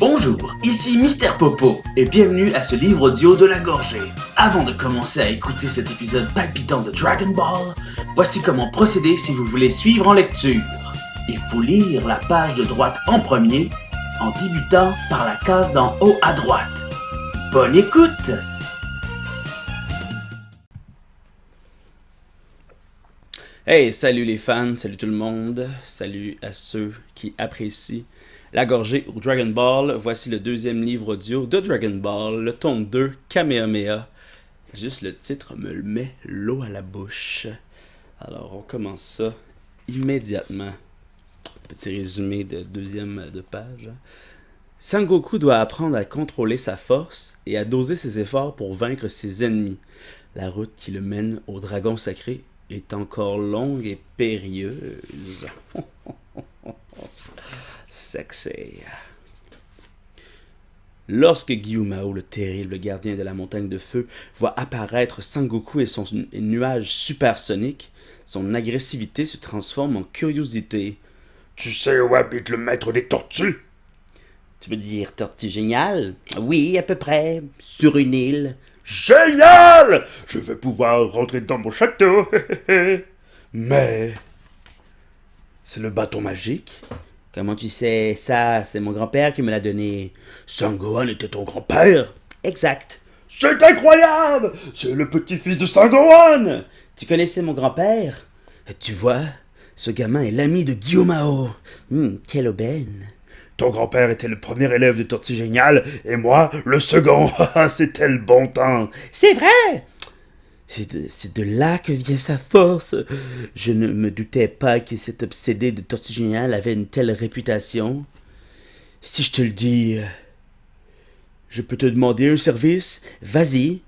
[0.00, 4.00] Bonjour, ici Mister Popo et bienvenue à ce livre audio de la gorgée.
[4.34, 7.74] Avant de commencer à écouter cet épisode palpitant de Dragon Ball,
[8.14, 10.62] voici comment procéder si vous voulez suivre en lecture.
[11.28, 13.68] Il faut lire la page de droite en premier
[14.22, 16.86] en débutant par la case d'en haut à droite.
[17.52, 18.30] Bonne écoute!
[23.66, 28.04] Hey, salut les fans, salut tout le monde, salut à ceux qui apprécient
[28.52, 29.92] La Gorgée ou Dragon Ball.
[29.92, 34.08] Voici le deuxième livre audio de Dragon Ball, le tome 2, Kamehameha.
[34.74, 37.46] Juste le titre me le met l'eau à la bouche.
[38.18, 39.32] Alors on commence ça
[39.86, 40.72] immédiatement.
[41.68, 43.88] Petit résumé de deuxième de page.
[44.80, 49.44] Sangoku doit apprendre à contrôler sa force et à doser ses efforts pour vaincre ses
[49.44, 49.78] ennemis.
[50.34, 55.46] La route qui le mène au dragon sacré est encore longue et périlleuse.
[58.10, 58.82] Sexy.
[61.06, 66.04] Lorsque Gyumao, le terrible gardien de la montagne de feu, voit apparaître Sangoku et son
[66.32, 67.92] nuage supersonique,
[68.24, 70.96] son agressivité se transforme en curiosité.
[71.54, 73.64] Tu sais où habite le maître des tortues?
[74.58, 76.14] Tu veux dire tortue géniale?
[76.36, 77.44] Oui, à peu près.
[77.60, 78.56] Sur une île.
[78.82, 82.28] Génial Je vais pouvoir rentrer dans mon château.
[83.52, 84.14] Mais...
[85.62, 86.82] C'est le bâton magique
[87.32, 88.64] Comment tu sais ça?
[88.64, 90.12] C'est mon grand-père qui me l'a donné.
[90.46, 92.12] Sangohan était ton grand-père?
[92.42, 93.00] Exact.
[93.28, 96.64] C'est incroyable C'est le petit-fils de Sangohan
[96.96, 98.26] Tu connaissais mon grand-père?
[98.80, 99.20] Tu vois,
[99.76, 101.50] ce gamin est l'ami de Guillaumao.
[101.92, 103.06] Hum, quelle aubaine.
[103.56, 107.30] Ton grand-père était le premier élève de Tortue Géniale, et moi, le second.
[107.68, 108.88] C'était le bon temps.
[109.12, 109.84] C'est vrai
[110.70, 112.94] c'est de, là que vient sa force.
[113.56, 118.04] Je ne me doutais pas que cet obsédé de Tortue Géniale avait une telle réputation.
[119.00, 119.98] Si je te le dis,
[121.48, 123.80] je peux te demander un service Vas-y.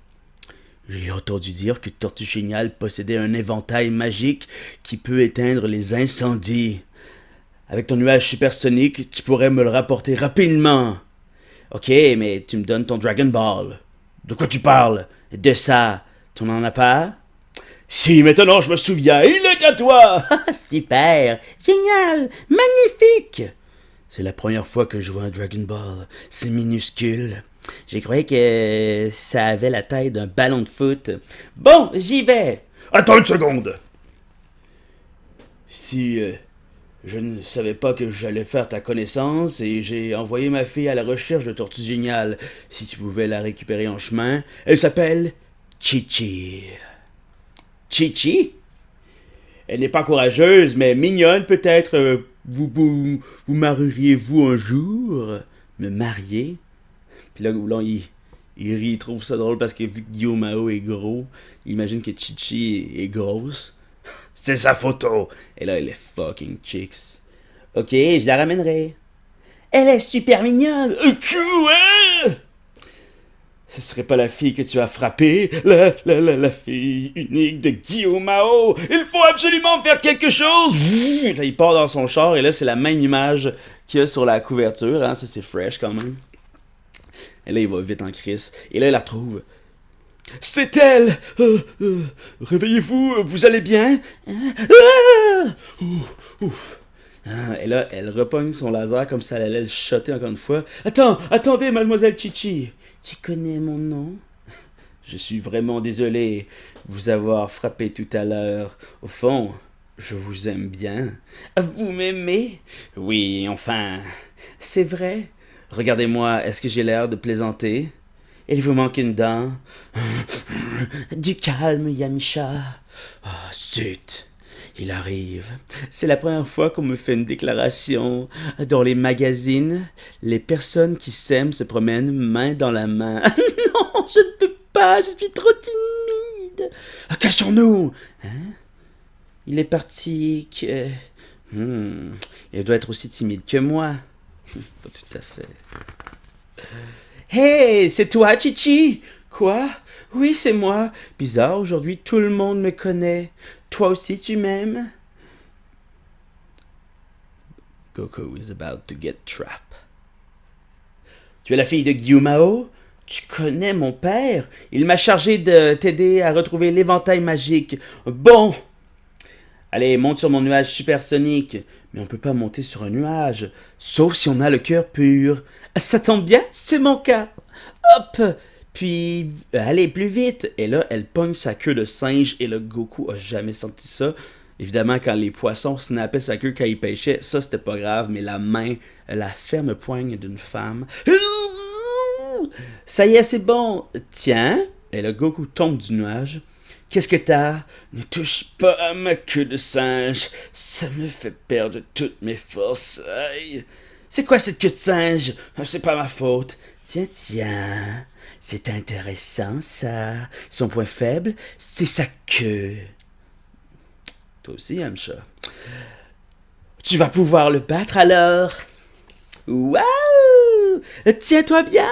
[0.89, 4.49] J'ai entendu dire que Tortue Géniale possédait un éventail magique
[4.83, 6.81] qui peut éteindre les incendies.
[7.69, 10.99] Avec ton nuage supersonique, tu pourrais me le rapporter rapidement.
[11.71, 13.79] Ok, mais tu me donnes ton Dragon Ball.
[14.25, 15.07] De quoi tu parles?
[15.33, 16.05] De ça.
[16.35, 17.15] Tu n'en as pas
[17.89, 20.25] Si, maintenant je me souviens, il est à toi
[20.71, 23.53] Super Génial Magnifique
[24.09, 26.09] C'est la première fois que je vois un Dragon Ball.
[26.31, 27.43] C'est minuscule.
[27.87, 31.11] J'ai cru que ça avait la taille d'un ballon de foot.
[31.57, 33.79] Bon, j'y vais Attends une seconde
[35.67, 36.33] Si euh,
[37.05, 40.95] je ne savais pas que j'allais faire ta connaissance et j'ai envoyé ma fille à
[40.95, 42.39] la recherche de Tortue Géniale.
[42.69, 45.33] Si tu pouvais la récupérer en chemin, elle s'appelle
[45.83, 46.63] Chichi.
[47.91, 48.53] Chichi?
[49.67, 51.97] Elle n'est pas courageuse, mais mignonne peut-être.
[51.97, 55.41] Euh, vous, vous, vous marieriez-vous un jour?
[55.81, 56.57] Me marier?
[57.35, 58.03] Puis là, Goulon, il,
[58.57, 61.27] il rit, il trouve ça drôle parce que vu que Guillaume Mao est gros,
[61.67, 63.77] il imagine que Chichi est, grosse.
[64.35, 65.29] C'est sa photo
[65.59, 67.19] Et là, elle est fucking chicks.
[67.75, 68.95] Ok, je la ramènerai.
[69.73, 70.95] Elle est super mignonne.
[70.95, 71.73] Quoi
[73.75, 77.61] Ce serait pas la fille que tu as frappée, la, la, la, la fille unique
[77.63, 78.77] de Guillaume Mao.
[78.91, 80.75] Il faut absolument faire quelque chose.
[81.37, 83.51] Là, il part dans son char et là, c'est la même image
[83.87, 85.03] qu'il y a sur la couverture.
[85.03, 85.15] Hein.
[85.15, 86.17] Ça, c'est fresh quand même.
[87.47, 88.53] Et là, il va vite en crise.
[88.71, 89.41] Et là, il la retrouve.
[90.41, 92.01] C'est elle Euh, euh,
[92.43, 94.01] Réveillez-vous, vous allez bien?
[96.41, 96.79] Ouf.
[97.27, 100.37] Ah, et là, elle repogne son laser comme ça elle allait le shotter encore une
[100.37, 100.65] fois.
[100.85, 102.73] Attends, attendez, mademoiselle Chichi.
[103.03, 104.15] Tu connais mon nom?
[105.05, 106.47] Je suis vraiment désolé
[106.89, 108.79] vous avoir frappé tout à l'heure.
[109.03, 109.53] Au fond,
[109.99, 111.13] je vous aime bien.
[111.57, 112.61] Vous m'aimez?
[112.97, 113.99] Oui, enfin.
[114.61, 115.29] C'est vrai?
[115.71, 117.89] Regardez-moi, est-ce que j'ai l'air de plaisanter?
[118.49, 119.51] Il vous manque une dent
[121.17, 122.53] Du calme, Yamisha.
[123.25, 124.29] Ah, zut
[124.79, 125.47] il arrive.
[125.91, 128.29] C'est la première fois qu'on me fait une déclaration.
[128.59, 129.87] Dans les magazines,
[130.23, 133.21] les personnes qui s'aiment se promènent main dans la main.
[133.75, 136.71] non, je ne peux pas, je suis trop timide.
[137.19, 137.93] Cachons-nous
[138.25, 138.29] Hein
[139.47, 140.87] Il est parti que...
[141.53, 142.13] Hmm,
[142.53, 143.95] il doit être aussi timide que moi.
[144.55, 145.49] Pas tout à fait.
[147.29, 149.03] Hey, c'est toi, Chichi?
[149.29, 149.69] Quoi?
[150.15, 150.93] Oui, c'est moi.
[151.19, 153.33] Bizarre, aujourd'hui tout le monde me connaît.
[153.73, 154.91] Toi aussi, tu m'aimes
[157.97, 159.75] Goku is about to get trapped.
[161.43, 162.71] Tu es la fille de Gyumao?
[163.07, 167.79] Tu connais mon père Il m'a chargé de t'aider à retrouver l'éventail magique.
[168.07, 168.55] Bon
[169.73, 171.57] Allez, monte sur mon nuage supersonique.
[171.95, 175.43] mais on peut pas monter sur un nuage, sauf si on a le cœur pur.
[175.77, 177.29] Ça tombe bien, c'est mon cas.
[177.97, 178.37] Hop!
[178.73, 180.51] Puis, allez plus vite.
[180.59, 184.15] Et là, elle pogne sa queue de singe et le Goku a jamais senti ça.
[184.59, 188.21] Évidemment, quand les poissons snappaient sa queue quand ils pêchaient, ça c'était pas grave, mais
[188.21, 188.77] la main,
[189.09, 190.87] la ferme poigne d'une femme.
[192.87, 193.87] Ça y est, c'est bon.
[194.11, 194.65] Tiens.
[194.93, 196.43] Et le Goku tombe du nuage.
[196.89, 197.65] Qu'est-ce que t'as?
[197.95, 200.29] Ne touche pas à ma queue de singe.
[200.53, 203.03] Ça me fait perdre toutes mes forces.
[204.11, 205.33] C'est quoi cette queue de singe?
[205.65, 206.59] C'est pas ma faute.
[206.87, 208.07] Tiens, tiens.
[208.45, 210.15] C'est intéressant, ça.
[210.51, 212.77] Son point faible, c'est sa queue.
[214.43, 215.25] Toi aussi, Amcha.
[216.83, 218.53] Tu vas pouvoir le battre alors.
[219.47, 220.83] Waouh
[221.21, 221.89] Tiens-toi bien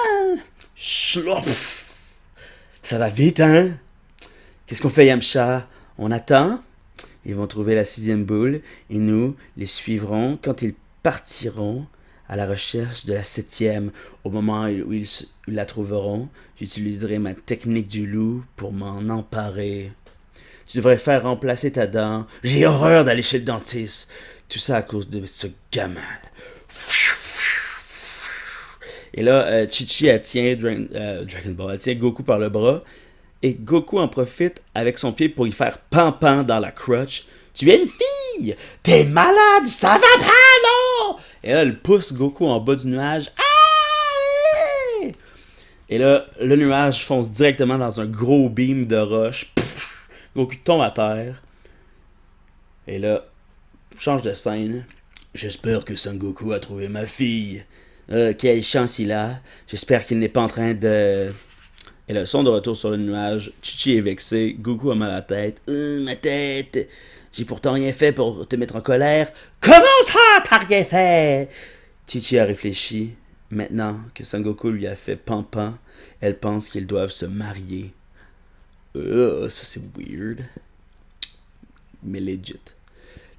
[0.75, 1.95] Schlopf
[2.83, 3.71] Ça va vite, hein?
[4.67, 5.69] Qu'est-ce qu'on fait, Yamcha?
[5.99, 6.65] On attend?
[7.25, 8.61] Ils vont trouver la sixième boule
[8.91, 10.75] et nous les suivrons quand ils
[11.05, 11.87] partiront
[12.31, 13.91] à la recherche de la septième.
[14.23, 15.09] Au moment où ils
[15.49, 16.29] la trouveront,
[16.59, 19.91] j'utiliserai ma technique du loup pour m'en emparer.
[20.67, 22.27] Tu devrais faire remplacer ta dent.
[22.45, 24.09] J'ai horreur d'aller chez le dentiste.
[24.49, 26.01] Tout ça à cause de ce gamin.
[29.13, 32.85] Et là, euh, Chichi, elle tient euh, Dragon Ball, elle tient Goku par le bras.
[33.43, 37.25] Et Goku en profite avec son pied pour y faire pan-pan dans la crutch.
[37.55, 38.20] Tu es une fille!
[38.83, 39.67] T'es malade!
[39.67, 41.17] Ça va pas, non!
[41.43, 43.31] Et là, elle pousse Goku en bas du nuage.
[45.89, 49.53] Et là, le nuage fonce directement dans un gros beam de roche.
[50.37, 51.43] Goku tombe à terre.
[52.87, 53.25] Et là,
[53.99, 54.85] change de scène.
[55.35, 57.65] J'espère que Goku a trouvé ma fille.
[58.13, 59.41] Euh, quelle chance il a.
[59.69, 61.33] J'espère qu'il n'est pas en train de.
[62.09, 63.53] Et là, son de retour sur le nuage.
[63.63, 64.57] Chichi est vexé.
[64.59, 65.63] Goku a mal à la tête.
[65.69, 66.89] Euh, ma tête.
[67.33, 69.31] J'ai pourtant rien fait pour te mettre en colère.
[69.61, 71.49] Comment ça, t'as rien fait?
[72.07, 73.15] Chichi a réfléchi.
[73.51, 75.75] Maintenant que Sangoku lui a fait pampan,
[76.21, 77.93] elle pense qu'ils doivent se marier.
[78.97, 80.45] Euh, ça c'est weird.
[82.03, 82.61] Mais legit.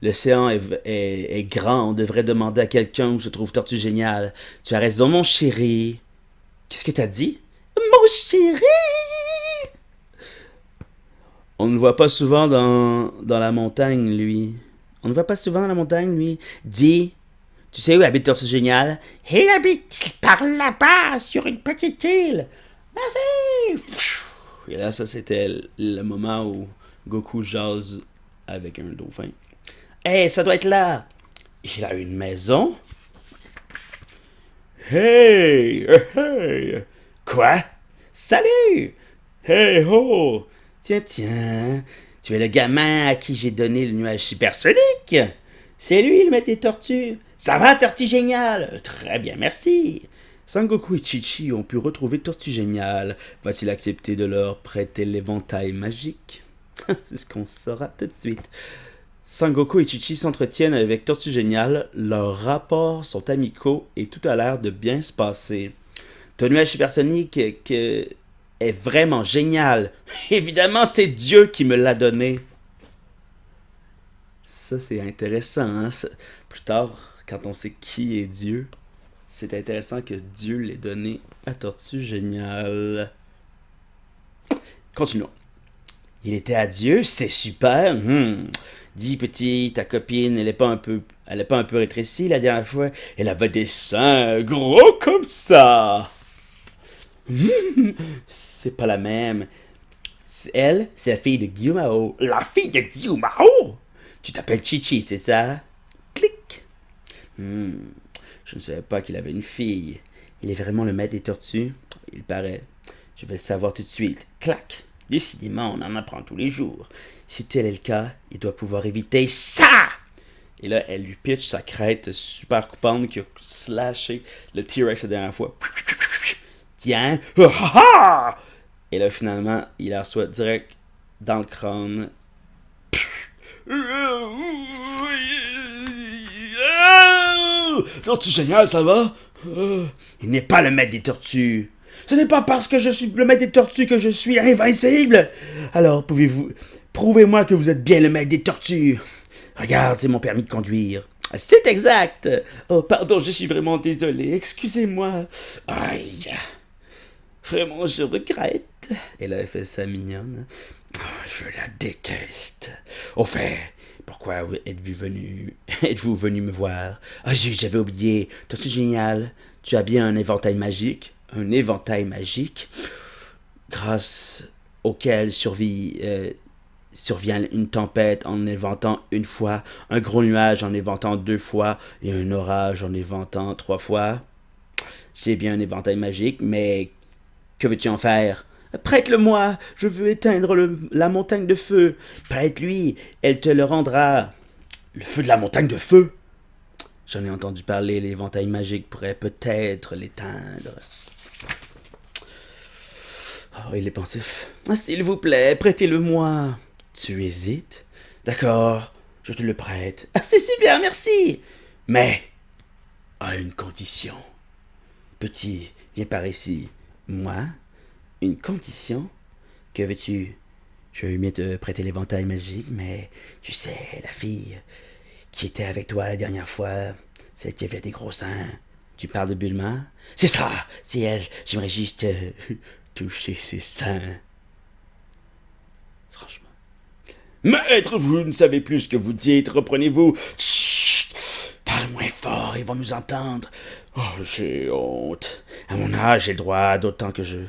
[0.01, 4.33] L'océan est, est, grand, on devrait demander à quelqu'un où se trouve Tortue Géniale.
[4.63, 5.99] Tu as raison, mon chéri.
[6.67, 7.39] Qu'est-ce que t'as dit?
[7.77, 8.61] Mon chéri!
[11.61, 14.55] On ne voit pas souvent dans, la montagne, lui.
[15.03, 16.39] On ne voit pas souvent dans la montagne, lui.
[16.65, 17.13] Dis,
[17.71, 18.99] tu sais où habite Tortue Géniale?
[19.29, 22.47] Il habite par là-bas, sur une petite île.
[22.95, 23.83] Merci!
[24.69, 26.67] Et là, ça, c'était le moment où
[27.07, 28.01] Goku jase
[28.47, 29.29] avec un dauphin.
[30.03, 31.05] Hé, ça doit être là!
[31.63, 32.73] Il a une maison?
[34.89, 35.85] Hey!
[36.15, 36.83] Hey!
[37.23, 37.57] Quoi?
[38.11, 38.95] Salut!
[39.43, 40.47] Hey ho!
[40.81, 41.83] Tiens, tiens,
[42.23, 45.15] tu es le gamin à qui j'ai donné le nuage supersonique?
[45.77, 47.19] C'est lui le maître des tortues.
[47.37, 48.81] Ça va, Tortue Génial?
[48.83, 50.09] Très bien, merci.
[50.47, 53.15] Sangoku et Chichi ont pu retrouver Tortue Génial.
[53.43, 56.41] Va-t-il accepter de leur prêter l'éventail magique?
[57.03, 58.49] C'est ce qu'on saura tout de suite.
[59.23, 61.89] Sangoku et Chichi s'entretiennent avec Tortue Génial.
[61.93, 65.73] Leurs rapports sont amicaux et tout a l'air de bien se passer.
[66.37, 67.39] Ton nuage supersonique
[68.61, 69.91] est vraiment génial.
[70.31, 72.39] Évidemment, c'est Dieu qui me l'a donné.
[74.53, 75.67] Ça, c'est intéressant.
[75.67, 75.89] Hein?
[76.49, 76.97] Plus tard,
[77.27, 78.67] quand on sait qui est Dieu,
[79.27, 83.11] c'est intéressant que Dieu l'ait donné à Tortue Génial.
[84.95, 85.29] Continuons.
[86.23, 87.95] Il était à Dieu, c'est super.
[87.95, 88.47] Hmm.
[88.95, 92.27] Dis petit, ta copine, elle est pas un peu, elle est pas un peu rétrécie
[92.27, 92.89] la dernière fois.
[93.17, 96.11] Elle avait des seins gros comme ça.
[98.27, 99.47] c'est pas la même.
[100.53, 103.21] Elle, c'est la fille de Guillaume La fille de Guillaume
[104.23, 105.61] Tu t'appelles Chichi, c'est ça?
[106.13, 106.63] Clic.
[107.37, 107.73] Hmm.
[108.45, 109.99] Je ne savais pas qu'il avait une fille.
[110.41, 111.73] Il est vraiment le maître des tortues
[112.11, 112.63] Il paraît.
[113.15, 114.25] Je vais le savoir tout de suite.
[114.39, 114.83] Clac.
[115.09, 116.87] Décidément, on en apprend tous les jours.
[117.27, 119.89] Si tel est le cas, il doit pouvoir éviter ça!
[120.61, 124.23] Et là, elle lui pitch sa crête super coupante qui a slashé
[124.55, 125.57] le T-Rex la dernière fois.
[126.81, 127.19] Tiens!
[128.91, 130.71] Et là, finalement, il la reçoit direct
[131.21, 132.09] dans le crâne.
[138.03, 139.13] Tortue génial, ça va?
[140.23, 141.69] Il n'est pas le maître des tortues.
[142.07, 145.29] Ce n'est pas parce que je suis le maître des tortues que je suis invincible.
[145.75, 146.49] Alors, pouvez-vous...
[146.93, 148.99] Prouvez-moi que vous êtes bien le maître des tortues.
[149.55, 151.07] Regarde, c'est mon permis de conduire.
[151.35, 152.27] C'est exact.
[152.69, 154.33] Oh, pardon, je suis vraiment désolé.
[154.33, 155.27] Excusez-moi.
[155.67, 156.31] Aïe.
[157.43, 158.89] Vraiment, je regrette.
[159.19, 160.45] Et là, elle fait ça mignonne.
[160.99, 162.71] Oh, je la déteste.
[163.15, 163.57] Au fait,
[164.05, 166.99] Pourquoi êtes-vous venu êtes-vous venu me voir?
[167.23, 168.29] Ah zut, j'avais oublié.
[168.49, 169.31] Toi, génial?
[169.63, 171.13] Tu as bien un éventail magique?
[171.33, 172.69] Un éventail magique?
[173.69, 174.43] Grâce
[174.83, 176.31] auquel euh,
[176.91, 182.11] survient une tempête en éventant une fois, un gros nuage en éventant deux fois et
[182.11, 184.21] un orage en éventant trois fois.
[185.13, 186.91] J'ai bien un éventail magique, mais
[187.61, 188.45] que veux-tu en faire?
[188.83, 190.55] Prête-le-moi, je veux éteindre
[190.91, 191.95] la montagne de feu.
[192.27, 194.31] Prête-lui, elle te le rendra.
[194.95, 196.13] Le feu de la montagne de feu?
[197.05, 200.73] J'en ai entendu parler, l'éventail magique pourrait peut-être l'éteindre.
[203.57, 204.47] Oh, il est pensif.
[204.67, 206.57] Ah, S'il vous plaît, prêtez-le-moi.
[206.93, 207.85] Tu hésites?
[208.25, 210.07] D'accord, je te le prête.
[210.15, 211.41] Ah, c'est super, merci.
[211.87, 212.21] Mais,
[213.19, 214.15] à une condition.
[215.19, 216.69] Petit, viens par ici.
[217.07, 217.45] Moi
[218.21, 219.09] Une condition
[219.73, 220.37] Que veux-tu?
[220.93, 223.09] Je veux mieux te prêter l'éventail magique, mais
[223.41, 224.57] tu sais, la fille
[225.31, 226.93] qui était avec toi la dernière fois,
[227.33, 228.47] celle qui avait des gros seins.
[228.97, 229.85] Tu parles de Bulma?
[230.15, 230.51] C'est ça,
[230.83, 231.23] c'est elle.
[231.45, 232.31] J'aimerais juste euh,
[232.93, 234.17] toucher ses seins.
[236.11, 236.49] Franchement.
[237.43, 239.49] Maître, vous ne savez plus ce que vous dites.
[239.49, 240.15] Reprenez-vous.
[241.65, 243.49] Parle moins fort, ils vont nous entendre.
[243.95, 245.43] Oh, j'ai honte.
[245.69, 247.39] À mon âge, j'ai le droit, d'autant que je,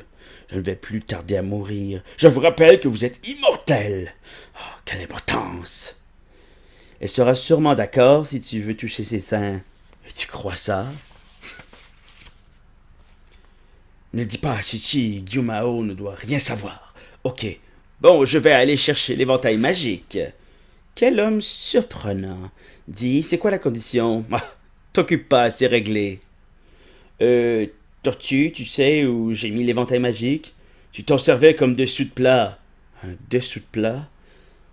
[0.49, 2.01] je ne vais plus tarder à mourir.
[2.17, 4.13] Je vous rappelle que vous êtes immortel.
[4.55, 5.97] Oh, quelle importance.
[6.99, 9.61] Elle sera sûrement d'accord si tu veux toucher ses seins.
[10.07, 10.85] Et tu crois ça?
[14.13, 16.93] Ne dis pas à Chichi, Gyumao ne doit rien savoir.
[17.23, 17.45] Ok.
[17.99, 20.19] Bon, je vais aller chercher l'éventail magique.
[20.93, 22.51] Quel homme surprenant.
[22.87, 24.23] Dis, c'est quoi la condition?
[24.31, 24.43] Ah,
[24.91, 26.19] t'occupe pas, c'est réglé.
[27.21, 27.65] Euh,
[28.03, 30.53] Tortue, tu sais où j'ai mis l'éventail magique?
[30.91, 32.59] Tu t'en servais comme dessous de plat.
[33.01, 34.09] Un dessous de plat?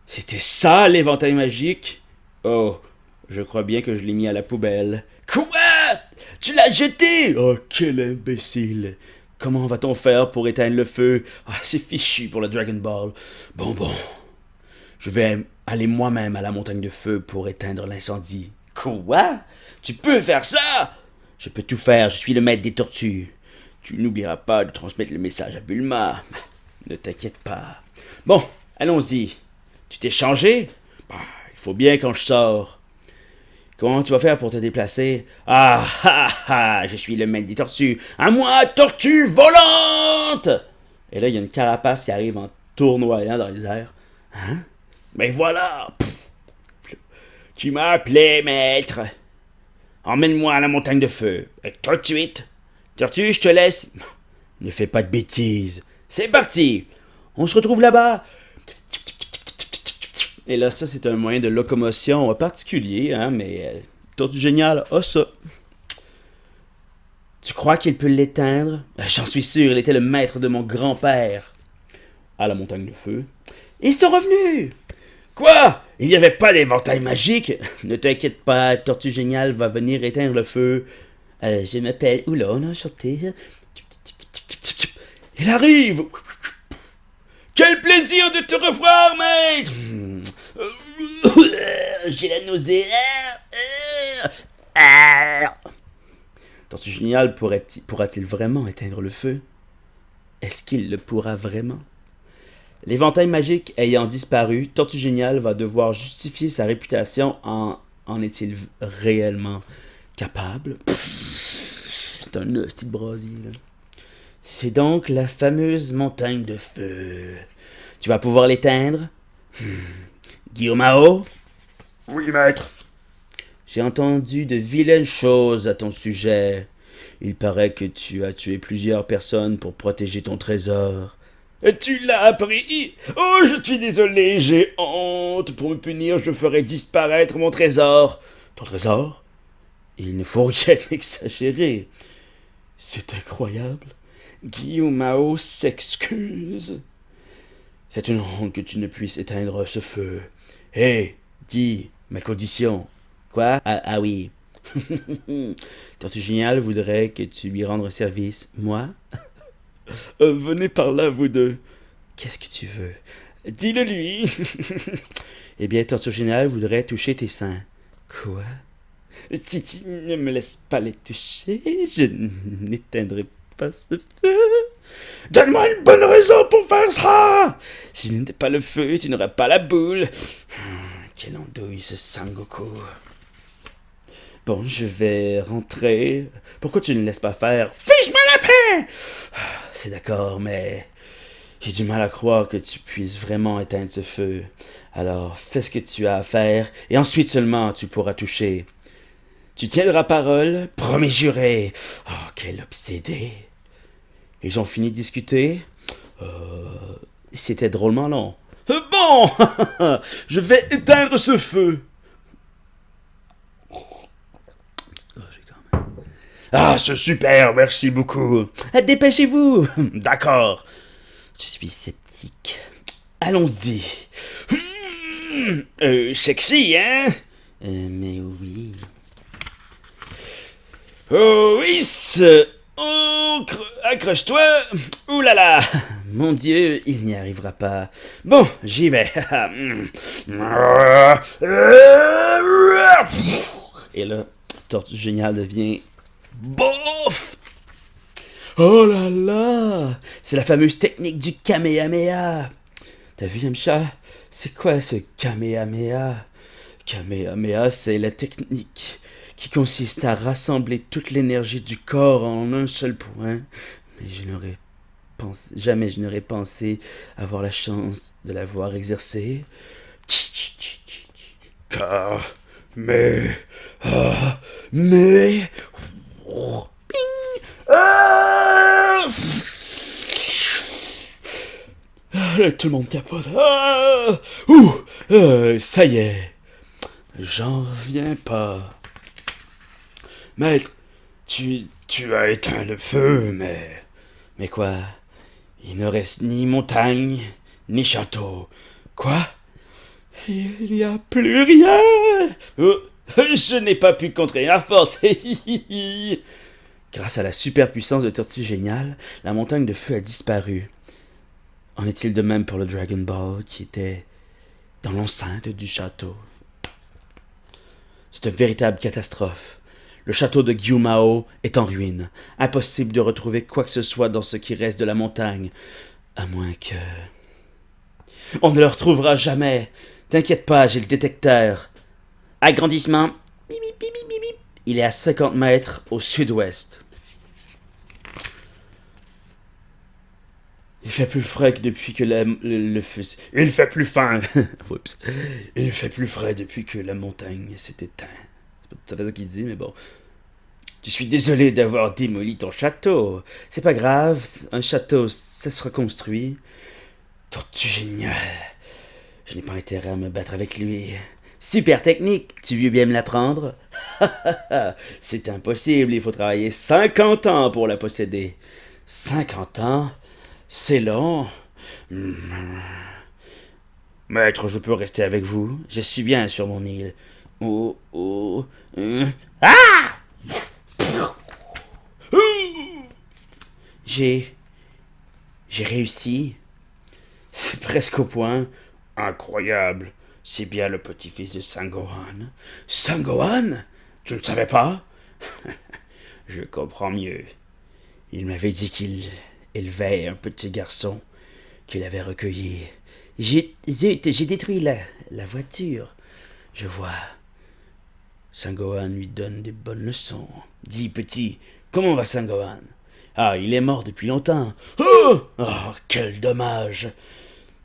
[0.09, 2.03] C'était ça l'éventail magique?
[2.43, 2.81] Oh,
[3.29, 5.05] je crois bien que je l'ai mis à la poubelle.
[5.33, 5.47] Quoi?
[6.41, 7.37] Tu l'as jeté?
[7.37, 8.97] Oh, quel imbécile
[9.39, 11.25] Comment va-t-on faire pour éteindre le feu?
[11.47, 13.13] Ah, c'est fichu pour le Dragon Ball.
[13.55, 13.93] Bon, bon.
[14.99, 18.51] Je vais aller moi-même à la montagne de feu pour éteindre l'incendie.
[18.75, 19.41] Quoi?
[19.83, 20.97] Tu peux faire ça?
[21.41, 23.33] Je peux tout faire, je suis le maître des tortues.
[23.83, 26.23] Tu n'oublieras pas de transmettre le message à Bulma.
[26.87, 27.81] Ne t'inquiète pas.
[28.27, 28.43] Bon,
[28.79, 29.39] allons-y.
[29.89, 30.69] Tu t'es changé?
[31.09, 31.17] Bah,
[31.55, 32.79] faut bien quand je sors.
[33.79, 35.27] Comment tu vas faire pour te déplacer?
[35.47, 37.99] Ah ha ha Je suis le maître des tortues.
[38.19, 40.51] À moi, tortue volante
[41.11, 43.95] Et là, il y a une carapace qui arrive en tournoyant dans les airs.
[44.35, 44.59] Hein?
[45.17, 45.89] Mais voilà
[47.57, 49.01] Tu m'as appelé, maître.
[50.05, 51.49] Emmène-moi à la montagne de feu.
[51.65, 52.47] Et tout de suite.
[52.97, 53.93] Tortue, je te laisse.
[54.63, 55.83] Ne fais pas de bêtises.
[56.07, 56.87] C'est parti
[57.35, 58.25] On se retrouve là-bas
[60.51, 63.73] et là, ça, c'est un moyen de locomotion particulier, hein, mais
[64.19, 65.29] euh, du Génial a ça.
[67.41, 68.83] Tu crois qu'il peut l'éteindre?
[68.97, 71.55] Ben, J'en suis sûr, il était le maître de mon grand-père.
[72.37, 73.25] À la montagne de feu.
[73.81, 74.73] Ils sont revenus
[75.41, 75.83] Quoi?
[75.99, 77.55] Il n'y avait pas d'éventail magique?
[77.85, 80.85] Ne t'inquiète pas, Tortue Génial va venir éteindre le feu.
[81.43, 83.19] Euh, je m'appelle Oula, enchanté.
[85.39, 86.03] Il arrive!
[87.55, 89.73] Quel plaisir de te revoir, maître!
[92.09, 92.85] J'ai la nausée.
[96.69, 99.41] Tortue Génial pourra-t-il vraiment éteindre le feu?
[100.43, 101.79] Est-ce qu'il le pourra vraiment?
[102.87, 107.79] L'éventail magique ayant disparu, Tortue Génial va devoir justifier sa réputation en
[108.11, 109.63] en est-il réellement
[110.17, 110.77] capable?
[112.19, 113.31] C'est un hostie de brasier,
[114.43, 117.35] C'est donc la fameuse montagne de feu.
[118.01, 119.09] Tu vas pouvoir l'éteindre?
[119.61, 119.65] Hmm.
[120.53, 121.23] Guillaume
[122.09, 122.71] Oui, maître.
[123.67, 126.67] J'ai entendu de vilaines choses à ton sujet.
[127.21, 131.17] Il paraît que tu as tué plusieurs personnes pour protéger ton trésor.
[131.81, 135.55] Tu l'as appris Oh, je suis désolé, j'ai honte.
[135.55, 138.21] Pour me punir, je ferai disparaître mon trésor.
[138.57, 139.23] Ton trésor?
[139.99, 141.89] Il ne faut rien exagérer.
[142.79, 143.89] C'est incroyable.
[144.43, 146.81] Guillaume Mao s'excuse.
[147.91, 150.23] C'est une honte que tu ne puisses éteindre ce feu.
[150.75, 151.17] Hé,
[151.49, 152.87] dis, ma condition.
[153.33, 153.61] Quoi?
[153.67, 154.31] Ah, ah, oui.
[155.99, 158.49] Tortue Génial voudrait que tu lui rendes service.
[158.57, 158.89] Moi?
[160.21, 161.57] Venez par là, vous deux.
[162.17, 162.93] Qu'est-ce que tu veux?
[163.47, 164.31] Dis-le lui.
[165.61, 167.63] eh bien, Tortue Génial voudrait toucher tes seins.
[168.09, 168.43] Quoi?
[169.45, 172.05] Si tu ne me laisses pas les toucher, je
[172.61, 173.25] n'éteindrai
[173.57, 174.37] pas ce feu.
[175.31, 177.59] Donne-moi une bonne raison pour faire ça
[177.93, 180.09] Si je n'étais pas le feu, tu n'aurais pas la boule.
[181.15, 182.69] quelle andouille ce Sangoku.
[184.47, 186.31] Bon, je vais rentrer.
[186.61, 187.73] Pourquoi tu ne laisses pas faire?
[187.75, 188.87] Fiche-moi paix
[189.73, 190.87] C'est d'accord, mais
[191.61, 194.45] j'ai du mal à croire que tu puisses vraiment éteindre ce feu.
[194.93, 198.67] Alors, fais ce que tu as à faire, et ensuite seulement tu pourras toucher.
[199.57, 201.73] Tu tiendras parole, promis juré.
[202.09, 203.33] Oh, quel obsédé.
[204.43, 205.61] Ils ont fini de discuter.
[206.23, 206.27] Euh,
[207.33, 208.35] C'était drôlement long.
[208.71, 209.29] Euh, Bon,
[210.29, 211.81] je vais éteindre ce feu.
[216.53, 218.47] Ah, c'est super, merci beaucoup.
[218.83, 219.69] Dépêchez-vous.
[219.95, 220.65] D'accord.
[221.39, 222.59] Je suis sceptique.
[223.21, 223.83] Allons-y.
[224.51, 227.07] Hmm, euh, sexy, hein?
[227.65, 228.73] Euh, Mais oui.
[231.11, 231.83] Oh, oui,
[233.85, 234.63] accroche-toi.
[235.09, 235.61] Ouh là là.
[236.13, 237.91] Mon Dieu, il n'y arrivera pas.
[238.25, 239.13] Bon, j'y vais.
[243.95, 244.25] Et là,
[244.69, 245.81] Tortue Génial devient
[246.41, 247.37] bof.
[248.57, 252.51] Oh là là C'est la fameuse technique du Kamehameha
[253.17, 253.83] T'as vu, Yamcha?
[254.31, 256.27] C'est quoi ce Kamehameha?
[256.87, 259.01] Kamehameha, c'est la technique
[259.37, 263.41] qui consiste à rassembler toute l'énergie du corps en un seul point.
[264.01, 264.59] Mais je n'aurais
[265.55, 266.81] jamais je n'aurais pensé
[267.17, 269.45] avoir la chance de l'avoir exercée.
[271.69, 272.21] Car,
[277.69, 279.03] Ah,
[282.59, 283.27] Tout le monde capote.
[283.37, 284.19] Ah
[284.49, 284.73] Ouh
[285.11, 286.33] Euh, Ça y est.
[287.19, 288.71] J'en reviens pas.
[290.39, 290.75] Maître,
[291.27, 293.83] tu, tu as éteint le feu, mais...
[294.39, 294.75] Mais quoi?
[295.65, 297.21] Il ne reste ni montagne,
[297.69, 298.49] ni château.
[298.97, 299.19] Quoi?
[300.29, 301.79] Il n'y a plus rien
[302.59, 302.77] Oh,
[303.35, 305.01] Je n'ai pas pu contrer à force.
[306.93, 310.71] Grâce à la superpuissance de Tortue Géniale, la montagne de feu a disparu.
[311.77, 314.05] En est-il de même pour le Dragon Ball qui était
[314.83, 316.17] dans l'enceinte du château?
[318.11, 319.61] C'est une véritable catastrophe.
[320.05, 322.11] Le château de Gyumao est en ruine.
[322.39, 325.51] Impossible de retrouver quoi que ce soit dans ce qui reste de la montagne.
[326.17, 326.75] À moins que...
[328.43, 329.71] On ne le retrouvera jamais.
[330.09, 331.70] T'inquiète pas, j'ai le détecteur.
[332.41, 333.11] Agrandissement.
[334.67, 336.81] Il est à 50 mètres au sud-ouest.
[340.83, 343.03] Il fait plus frais que depuis que la, le, le feu...
[343.35, 344.21] Il fait plus fin.
[344.71, 344.99] Oups.
[345.55, 348.09] Il fait plus frais depuis que la montagne s'est éteinte.
[348.63, 349.75] C'est pas tout fait ça qu'il dit, mais bon.
[350.83, 353.23] Je suis désolé d'avoir démoli ton château.
[353.51, 356.39] C'est pas grave, un château, ça se reconstruit.
[357.29, 358.17] Tortue génial.
[359.27, 360.95] Je n'ai pas intérêt à me battre avec lui.
[361.43, 363.55] Super technique, tu veux bien me l'apprendre?
[365.01, 368.37] C'est impossible, il faut travailler 50 ans pour la posséder.
[368.85, 369.91] 50 ans?
[370.49, 371.27] C'est long.
[371.91, 372.13] Hmm.
[374.11, 375.59] Maître, je peux rester avec vous.
[375.71, 376.93] Je suis bien sur mon île.
[377.41, 378.45] Oh, oh.
[378.77, 379.09] hein.
[379.41, 379.97] Ah
[383.87, 384.35] J'ai.
[385.49, 386.37] J'ai réussi.
[387.31, 388.47] C'est presque au point.
[388.99, 389.91] Incroyable.
[390.23, 392.29] C'est bien le petit-fils de Sangohan.
[392.67, 393.63] Sangohan
[394.05, 394.85] Tu ne savais pas?
[396.29, 397.25] Je comprends mieux.
[398.13, 399.05] Il m'avait dit qu'il
[399.55, 401.01] élevait un petit garçon
[401.67, 402.67] qu'il avait recueilli.
[403.19, 405.95] J'ai j'ai détruit la, voiture.
[406.55, 406.89] Je vois.
[408.33, 410.29] Sangohan lui donne des bonnes leçons.
[410.65, 411.39] Dis, petit,
[411.73, 412.61] comment va Sangohan
[413.17, 414.55] Ah, il est mort depuis longtemps.
[414.79, 416.89] Oh, oh quel dommage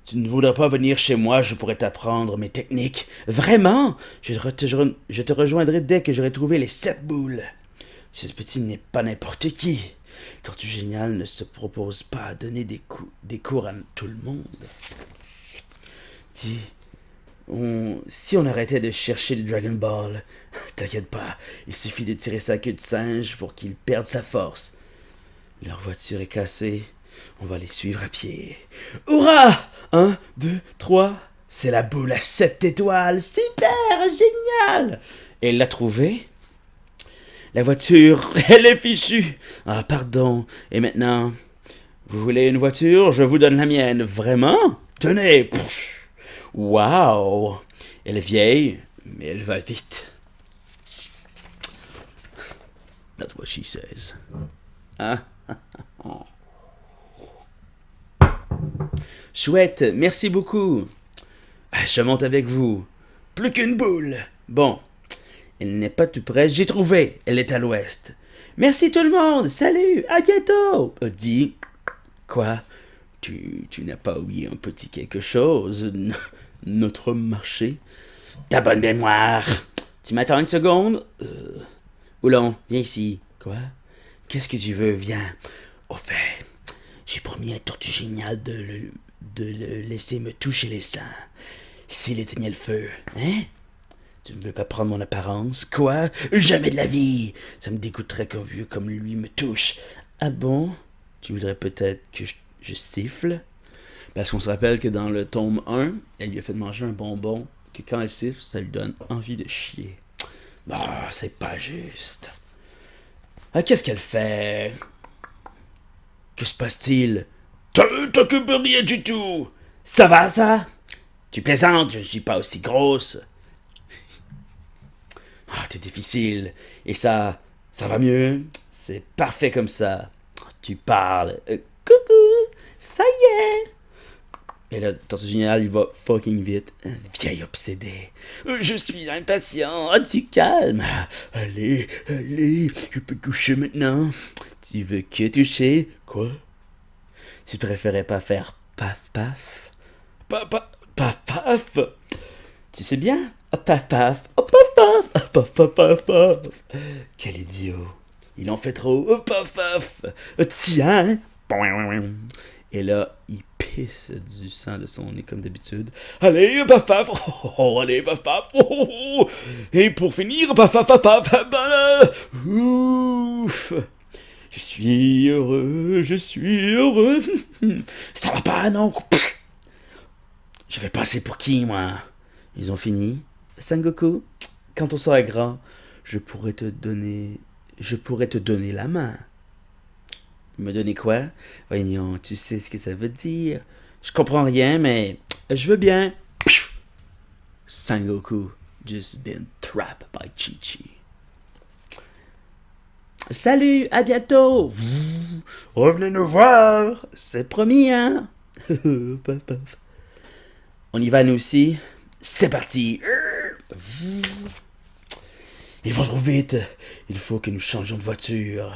[0.05, 3.07] tu ne voudrais pas venir chez moi, je pourrais t'apprendre mes techniques.
[3.27, 3.97] Vraiment?
[4.21, 7.41] Je te, rejoindrai dès que j'aurai trouvé les sept boules.
[8.11, 9.93] Ce petit n'est pas n'importe qui.
[10.43, 14.15] Tortue Génial ne se propose pas à donner des, cou- des cours à tout le
[14.23, 14.45] monde.
[18.07, 20.23] Si on arrêtait de chercher le Dragon Ball,
[20.75, 21.37] t'inquiète pas,
[21.67, 24.75] il suffit de tirer sa queue de singe pour qu'il perde sa force.
[25.65, 26.83] Leur voiture est cassée,
[27.41, 28.57] on va les suivre à pied.
[29.07, 29.57] Hurrah
[29.91, 31.15] Un, deux, trois.
[31.47, 33.21] C'est la boule à sept étoiles.
[33.21, 33.71] Super,
[34.03, 34.99] génial.
[35.41, 36.27] Et elle l'a trouvée
[37.53, 39.37] La voiture, elle est fichue.
[39.65, 40.45] Ah, pardon.
[40.71, 41.33] Et maintenant,
[42.07, 43.11] vous voulez une voiture?
[43.11, 44.03] Je vous donne la mienne.
[44.03, 44.79] Vraiment?
[44.99, 45.49] Tenez.
[46.53, 47.57] Waouh.
[48.05, 50.11] Elle est vieille, mais elle va vite.
[53.17, 54.13] That's what she says.
[54.99, 55.21] Hein
[59.33, 60.87] Chouette, merci beaucoup.
[61.71, 62.85] Ah, Je monte avec vous.
[63.35, 64.17] Plus qu'une boule.
[64.47, 64.79] Bon.
[65.59, 66.49] Elle n'est pas tout près.
[66.49, 67.19] J'ai trouvé.
[67.25, 68.15] Elle est à l'ouest.
[68.57, 69.47] Merci tout le monde.
[69.47, 70.05] Salut.
[70.09, 70.95] À bientôt.
[71.01, 71.55] A dit.
[72.27, 72.61] Quoi?
[73.21, 75.91] Tu, tu n'as pas oublié un petit quelque chose?
[76.65, 77.77] Notre marché?
[78.49, 79.45] Ta bonne mémoire.
[80.03, 81.05] Tu m'attends une seconde?
[81.21, 81.59] Euh...
[82.23, 83.19] Oulon, viens ici.
[83.39, 83.55] Quoi?
[84.27, 84.91] Qu'est-ce que tu veux?
[84.91, 85.21] Viens.
[85.89, 86.34] Au fait,
[87.05, 88.91] j'ai promis à Tortue Génial de le,
[89.35, 91.01] de le laisser me toucher les seins.
[91.87, 93.43] S'il éteignait le feu, hein?
[94.23, 95.65] Tu ne veux pas prendre mon apparence?
[95.65, 96.09] Quoi?
[96.31, 97.33] Jamais de la vie!
[97.59, 99.77] Ça me dégoûterait qu'un vieux comme lui me touche.
[100.19, 100.75] Ah bon?
[101.21, 103.41] Tu voudrais peut-être que je, je siffle?
[104.15, 106.91] Parce qu'on se rappelle que dans le tome 1, elle lui a fait manger un
[106.91, 109.95] bonbon que quand elle siffle, ça lui donne envie de chier.
[110.65, 112.31] Bah, c'est pas juste.
[113.53, 114.73] Ah, qu'est-ce qu'elle fait?
[116.35, 117.25] Que se passe-t-il?
[117.73, 119.49] T'occupes rien du tout!
[119.83, 120.65] Ça va, ça?
[121.31, 123.19] Tu plaisantes, je ne suis pas aussi grosse.
[125.49, 126.53] Ah, t'es difficile.
[126.85, 127.39] Et ça,
[127.71, 128.43] ça va mieux?
[128.71, 130.09] C'est parfait comme ça.
[130.61, 131.39] Tu parles.
[131.49, 132.53] Euh, coucou!
[132.79, 133.74] Ça y est!
[134.71, 136.73] Et là, ce génial, il va fucking vite.
[137.21, 138.09] Vieille obsédé.
[138.59, 139.89] Je suis impatient.
[139.91, 140.83] Ah, tu calmes.
[141.33, 144.09] Allez, allez, je peux toucher maintenant.
[144.61, 145.89] Tu veux que toucher?
[146.05, 146.29] Quoi?
[147.45, 149.71] Tu préférais pas faire paf paf?
[150.27, 151.79] Paf paf paf paf?
[152.71, 153.31] Tu sais bien?
[153.51, 156.37] Paf paf, paf paf, paf paf paf paf.
[157.17, 157.87] Quel idiot.
[158.37, 159.17] Il en fait trop.
[159.19, 160.01] Paf paf.
[160.49, 161.19] Tiens.
[162.71, 163.43] Et là, il
[163.83, 165.89] du sang de son nez comme d'habitude.
[166.21, 167.09] Allez, paf paf,
[167.43, 169.29] oh, oh, allez, paf paf, oh, oh,
[169.73, 173.73] et pour finir, paf paf paf ouf.
[174.51, 177.21] Je suis heureux, je suis heureux.
[178.13, 178.93] Ça va pas, non?
[180.69, 181.95] Je vais passer pour qui, moi?
[182.55, 183.21] Ils ont fini
[183.57, 184.23] Sangoku,
[184.75, 185.59] quand on sera grand,
[186.03, 187.39] je pourrais te donner...
[187.79, 189.17] Je pourrais te donner la main.
[190.57, 191.23] Me donner quoi?
[191.69, 193.61] Voyons, tu sais ce que ça veut dire.
[194.01, 195.17] Je comprends rien, mais
[195.49, 196.13] je veux bien.
[197.67, 198.51] Sangoku
[198.85, 200.91] just been trapped by Chi-Chi.
[203.31, 204.71] Salut, à bientôt.
[205.73, 207.07] Revenez nous voir.
[207.13, 208.29] C'est promis, hein?
[210.93, 211.77] On y va nous aussi.
[212.21, 213.01] C'est parti.
[215.83, 216.57] Ils vont trop vite.
[217.09, 218.71] Il faut que nous changions de voiture.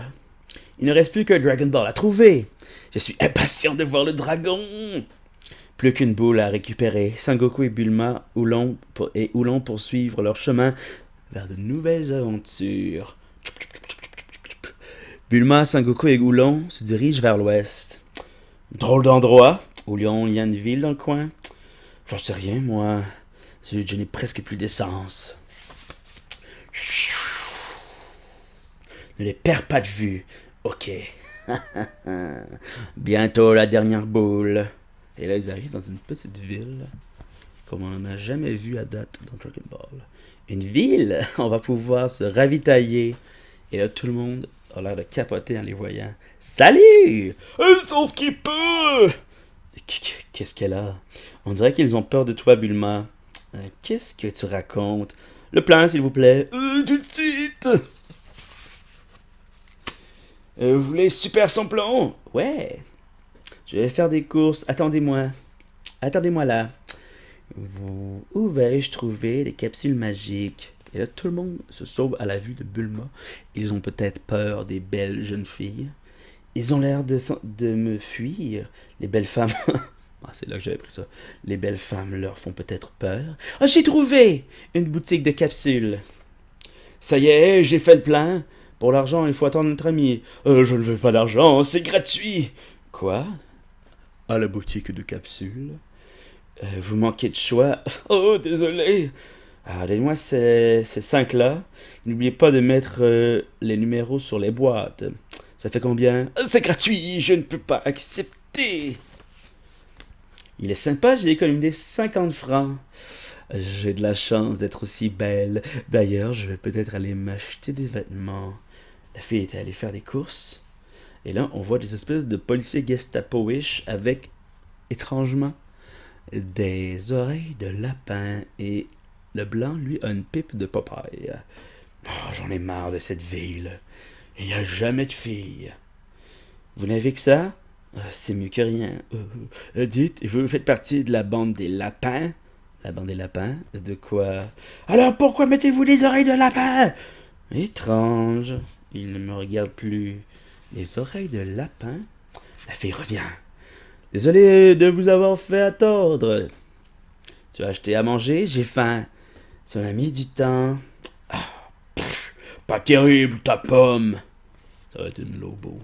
[0.79, 2.45] Il ne reste plus qu'un Dragon Ball à trouver.
[2.93, 4.59] Je suis impatient de voir le dragon.
[5.77, 7.13] Plus qu'une boule à récupérer.
[7.17, 8.27] Sangoku et Bulma
[9.15, 10.73] et Oulon poursuivre leur chemin
[11.31, 13.17] vers de nouvelles aventures.
[15.29, 18.01] Bulma, Sangoku et Oulon se dirigent vers l'ouest.
[18.71, 19.61] Drôle d'endroit.
[19.85, 21.29] Oulon, il y a une ville dans le coin.
[22.07, 23.03] J'en sais rien, moi.
[23.63, 25.37] je n'ai presque plus d'essence.
[29.19, 30.25] Ne les perds pas de vue.
[30.63, 30.91] Ok.
[32.97, 34.67] Bientôt la dernière boule.
[35.17, 36.85] Et là, ils arrivent dans une petite ville,
[37.65, 40.01] comme on n'en a jamais vu à date dans Dragon Ball.
[40.49, 43.15] Une ville On va pouvoir se ravitailler.
[43.71, 46.13] Et là, tout le monde a l'air de capoter en les voyant.
[46.39, 47.35] Salut
[47.85, 49.11] Sauf qu'il peut
[50.33, 50.97] Qu'est-ce qu'elle a?
[51.45, 53.07] On dirait qu'ils ont peur de toi, Bulma.
[53.55, 55.15] Euh, qu'est-ce que tu racontes?
[55.51, 56.49] Le plan, s'il vous plaît.
[56.53, 57.67] Euh, tout de suite
[60.61, 62.79] euh, vous voulez super son plomb Ouais.
[63.65, 64.65] Je vais faire des courses.
[64.67, 65.29] Attendez-moi.
[66.01, 66.69] Attendez-moi là.
[68.33, 70.73] Où vais-je trouver des capsules magiques?
[70.93, 73.07] Et là, tout le monde se sauve à la vue de Bulma.
[73.55, 75.89] Ils ont peut-être peur des belles jeunes filles.
[76.55, 78.69] Ils ont l'air de, de me fuir.
[78.99, 79.53] Les belles femmes.
[80.23, 81.05] ah, c'est là que j'avais pris ça.
[81.45, 83.35] Les belles femmes leur font peut-être peur.
[83.59, 85.99] Ah, j'ai trouvé Une boutique de capsules.
[86.99, 88.43] Ça y est, j'ai fait le plein.
[88.79, 90.23] Pour l'argent, il faut attendre notre ami.
[90.45, 92.51] Euh, je ne veux pas d'argent, c'est gratuit.
[92.91, 93.27] Quoi?
[94.29, 95.73] À la boutique de capsules.
[96.63, 97.83] Euh, vous manquez de choix?
[98.09, 99.11] Oh, désolé.
[99.65, 101.61] Ah, Donnez-moi ces, ces cinq-là.
[102.05, 105.03] N'oubliez pas de mettre euh, les numéros sur les boîtes.
[105.57, 106.29] Ça fait combien?
[106.45, 108.95] C'est gratuit, je ne peux pas accepter.
[110.59, 112.77] Il est sympa, j'ai économisé 50 francs.
[113.53, 115.61] J'ai de la chance d'être aussi belle.
[115.89, 118.53] D'ailleurs, je vais peut-être aller m'acheter des vêtements.
[119.15, 120.63] La fille était allée faire des courses.
[121.25, 124.29] Et là, on voit des espèces de policiers gestapoish avec,
[124.89, 125.53] étrangement,
[126.31, 128.41] des oreilles de lapin.
[128.57, 128.87] Et
[129.35, 131.33] le blanc, lui, a une pipe de papaye.
[132.07, 133.79] Oh, J'en ai marre de cette ville.
[134.37, 135.73] Il n'y a jamais de filles.
[136.77, 137.53] Vous n'avez que ça?
[137.97, 139.01] Ah, C'est mieux que rien.
[139.75, 142.31] Euh, dites, vous faites partie de la bande des lapins?
[142.83, 143.57] La bande des lapins?
[143.73, 144.43] De quoi?
[144.87, 146.93] Alors pourquoi mettez-vous les oreilles de lapin?
[147.51, 148.55] Étrange.
[148.93, 150.21] Il ne me regarde plus.
[150.73, 151.97] Les oreilles de lapin
[152.67, 153.19] La fille revient.
[154.13, 156.47] Désolé de vous avoir fait attendre.
[157.53, 159.05] Tu as acheté à manger J'ai faim.
[159.69, 160.77] Tu a mis du temps.
[161.29, 161.45] Ah,
[162.65, 164.19] pas terrible, ta pomme.
[164.93, 165.79] Ça va être une lobo.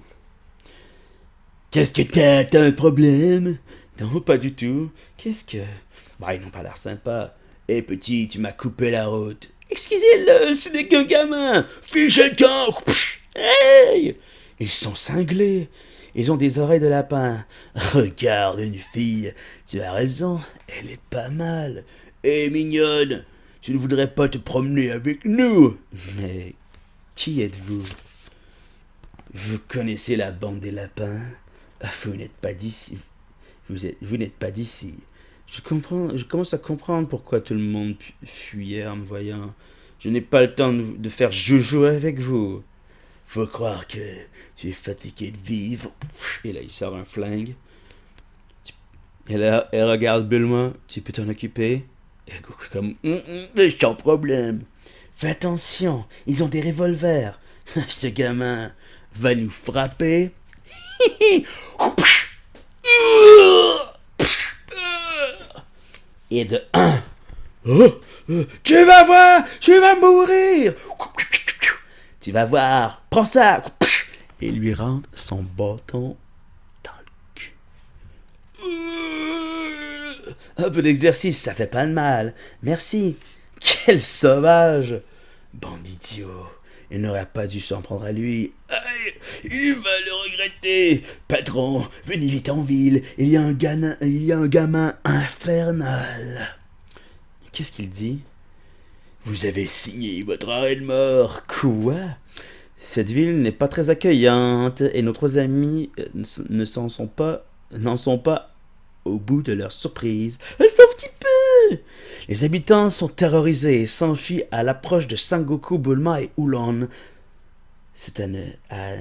[1.70, 3.58] Qu'est-ce que t'as T'as un problème?
[4.00, 4.92] Non, pas du tout.
[5.18, 5.64] Qu'est-ce que?
[6.20, 7.36] Bah, ils n'ont pas l'air sympa.
[7.68, 9.52] Hé, petit, tu m'as coupé la route.
[9.70, 11.66] Excusez-le, ce n'est qu'un gamin.
[11.92, 12.84] Fiche le camp
[13.36, 14.16] Hey
[14.60, 15.70] Ils sont cinglés.
[16.14, 17.46] Ils ont des oreilles de lapin.
[17.94, 19.34] Regarde une fille.
[19.68, 21.84] Tu as raison, elle est pas mal.
[22.24, 23.26] Hé, mignonne,
[23.62, 25.78] tu ne voudrais pas te promener avec nous
[26.18, 26.54] Mais
[27.16, 27.84] qui êtes-vous?
[29.34, 31.20] Vous connaissez la bande des lapins?
[31.82, 32.98] Ah, Vous n'êtes pas d'ici.
[33.70, 34.96] Vous n'êtes pas d'ici.
[35.56, 39.54] Je comprends, je commence à comprendre pourquoi tout le monde fuyait en me voyant.
[40.00, 42.62] Je n'ai pas le temps de, faire joujou avec vous.
[43.26, 44.00] Faut croire que
[44.58, 45.92] tu es fatigué de vivre.
[46.44, 47.56] Et là, il sort un flingue.
[49.30, 50.74] Et là, elle regarde Bulma.
[50.90, 51.86] Tu peux t'en occuper
[52.28, 52.34] Et
[52.74, 53.22] comme, hum,
[53.56, 54.64] hum, sans problème.
[55.14, 57.40] Fais attention, ils ont des revolvers.
[57.88, 58.74] Ce gamin
[59.14, 60.32] va nous frapper.
[66.32, 67.02] Et de un.
[67.68, 70.76] Oh, oh, tu vas voir, tu vas mourir.
[72.22, 73.64] Tu vas voir, prends ça.
[74.40, 76.16] Et lui rentre son bâton
[76.84, 77.56] dans le cul.
[80.58, 82.36] Un peu d'exercice, ça fait pas de mal.
[82.62, 83.18] Merci.
[83.60, 85.02] Quel sauvage.
[85.54, 86.28] Bandidio.
[86.92, 88.54] Il n'aurait pas dû s'en prendre à lui.
[89.44, 91.04] il va le regretter.
[91.28, 93.02] Patron, venez vite en ville.
[93.18, 96.56] Il y a un, gamin, il y a un gamin infernal.
[97.52, 98.20] Qu'est-ce qu'il dit?
[99.24, 101.44] Vous avez signé votre arrêt de mort.
[101.48, 101.96] Quoi?
[102.78, 106.06] Cette ville n'est pas très accueillante et nos amis euh,
[106.50, 108.54] ne s'en sont pas, n'en sont pas
[109.06, 110.40] au bout de leur surprise.
[110.60, 111.28] Sauf qu'il peut
[112.28, 116.88] Les habitants sont terrorisés et s'enfuient à l'approche de Sangoku, Bulma et Oulon.
[117.94, 118.28] C'est à,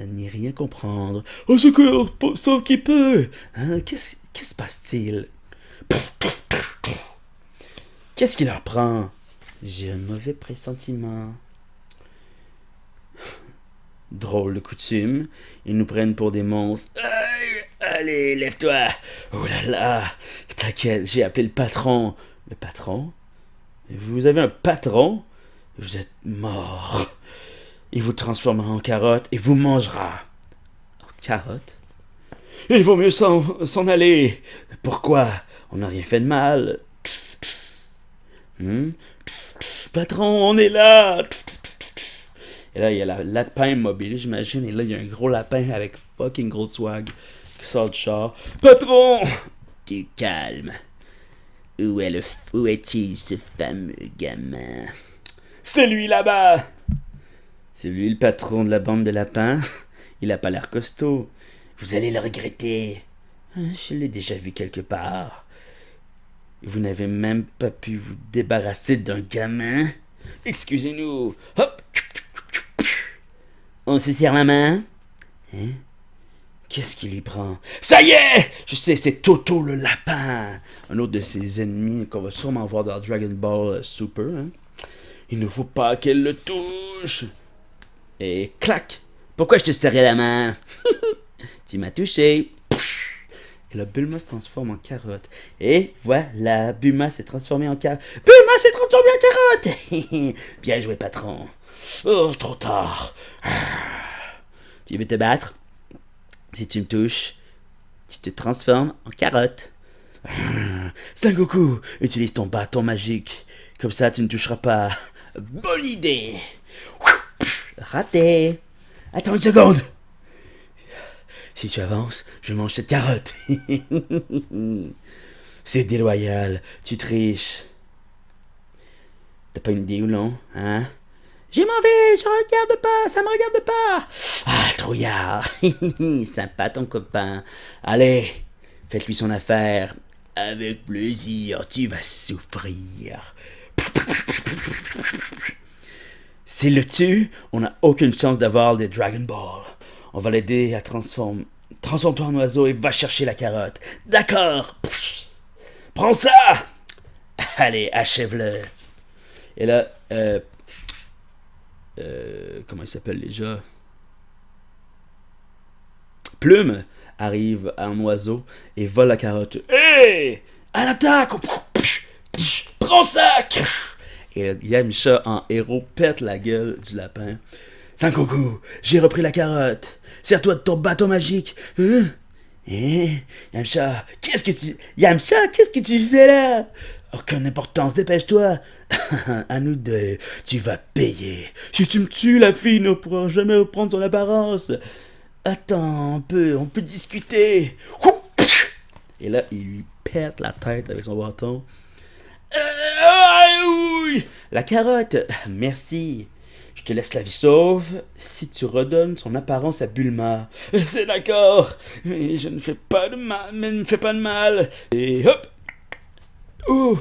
[0.07, 1.25] n'y rien comprendre.
[1.49, 5.29] Au secours, sauf qu'il peut hein, Qu'est-ce qui se passe-t-il?
[8.15, 9.11] Qu'est-ce qu'il leur prend
[9.63, 11.35] J'ai un mauvais pressentiment.
[14.13, 15.27] Drôle de coutume,
[15.67, 16.93] ils nous prennent pour des monstres.
[17.81, 18.87] Allez, lève-toi.
[19.33, 20.05] Oh là là,
[20.57, 22.15] t'inquiète, j'ai appelé le patron.
[22.49, 23.13] Le patron
[23.91, 25.23] Vous avez un patron
[25.79, 27.11] Vous êtes mort.
[27.93, 30.11] Il vous transformera en carotte et vous mangera.
[31.03, 31.77] En carotte?
[32.71, 34.43] Il vaut mieux s'en aller.
[34.83, 35.29] Pourquoi?
[35.71, 36.81] On n'a rien fait de mal.
[38.59, 38.91] Hmm?
[39.93, 41.23] Patron, on est là.
[42.75, 44.65] Et là, il y a le lapin mobile, j'imagine.
[44.65, 47.09] Et là, il y a un gros lapin avec fucking gros swag
[47.61, 48.35] sort du char.
[48.61, 49.21] Patron
[49.87, 50.73] Tu calme.
[51.81, 54.87] Où est le où est-il ce fameux gamin?
[55.63, 56.65] C'est lui là-bas
[57.75, 59.61] C'est lui le patron de la bande de lapins.
[60.21, 61.29] Il a pas l'air costaud.
[61.79, 63.03] Vous allez le regretter.
[63.57, 65.45] Hein, je l'ai déjà vu quelque part.
[66.63, 69.87] Vous n'avez même pas pu vous débarrasser d'un gamin
[70.45, 71.35] Excusez-nous.
[71.57, 71.83] Hop
[73.87, 74.83] On se serre la main
[75.55, 75.71] Hein?
[76.69, 77.59] Qu'est-ce qui lui prend?
[77.81, 82.23] Ça y est Je sais, c'est Toto le lapin Un autre de ses ennemis qu'on
[82.23, 84.25] va sûrement voir dans Dragon Ball Super.
[84.25, 84.49] Hein.
[85.31, 87.25] Il ne faut pas qu'elle le touche
[88.19, 89.01] Et clac
[89.37, 90.57] Pourquoi je te serrais la main?
[91.67, 92.51] Tu m'as touché
[93.75, 95.29] et là, Bulma se transforme en carotte.
[95.61, 98.01] Et voilà, Bulma s'est transformé en carotte.
[98.25, 101.49] Bulma s'est transformé en carotte Bien joué, patron.
[102.05, 103.15] Oh, trop tard.
[104.87, 105.55] Tu veux te battre?
[106.55, 107.35] Si tu me touches,
[108.09, 109.73] tu te transformes en carotte.
[110.27, 113.47] Ah, Sangoku, utilise ton bâton magique.
[113.79, 114.97] Comme ça, tu ne toucheras pas.
[115.39, 116.37] Bonne idée.
[117.79, 118.61] Raté.
[119.13, 119.81] Attends une seconde.
[121.55, 123.35] Si tu avances, je mange cette carotte.
[125.65, 126.63] C'est déloyal.
[126.85, 127.65] Tu triches.
[129.53, 130.89] T'as pas une idée ou non, hein?
[131.55, 134.09] Je m'en vais, je regarde pas, ça me regarde pas.
[134.47, 135.49] Ah, trouillard.
[136.27, 137.45] Sympa ton copain.
[137.85, 138.29] Allez,
[138.89, 139.95] faites-lui son affaire.
[140.35, 143.37] Avec plaisir, tu vas souffrir.
[146.45, 149.63] S'il le tue, on n'a aucune chance d'avoir des Dragon Ball.
[150.13, 151.47] On va l'aider à transformer.
[151.83, 153.79] Transforme-toi en oiseau et va chercher la carotte.
[154.07, 154.77] D'accord.
[155.95, 156.31] Prends ça.
[157.59, 158.63] Allez, achève-le.
[159.57, 160.41] Et là, euh,
[161.99, 163.63] euh, comment il s'appelle déjà?
[166.41, 166.85] Plume
[167.19, 168.45] arrive en oiseau
[168.77, 169.59] et vole la carotte.
[169.69, 171.31] Hé À l'attaque!
[172.79, 173.31] Prends ça!
[174.37, 177.39] Et Yamcha en héros pète la gueule du lapin.
[177.97, 180.01] Sankoku, j'ai repris la carotte.
[180.23, 181.55] Sers-toi de ton bâton magique.
[181.79, 182.07] Hein?
[182.69, 183.09] Hein?
[183.53, 184.77] Yamcha, qu'est-ce que tu...
[184.97, 186.67] Yamcha, qu'est-ce que tu fais là?
[187.15, 188.59] Aucune importance, dépêche-toi.
[189.49, 191.47] à nous deux, tu vas payer.
[191.71, 194.73] Si tu me tues, la fille ne pourra jamais reprendre son apparence.
[195.45, 197.77] Attends un peu, on peut discuter.
[199.21, 201.63] Et là, il lui pète la tête avec son bâton.
[202.57, 205.17] Euh, la carotte,
[205.49, 206.27] merci.
[206.75, 210.49] Je te laisse la vie sauve si tu redonnes son apparence à Bulma.
[210.85, 211.71] C'est d'accord,
[212.05, 214.69] mais je ne fais pas de mal, mais ne fais pas de mal.
[214.93, 215.54] Et hop
[216.69, 216.99] Oh,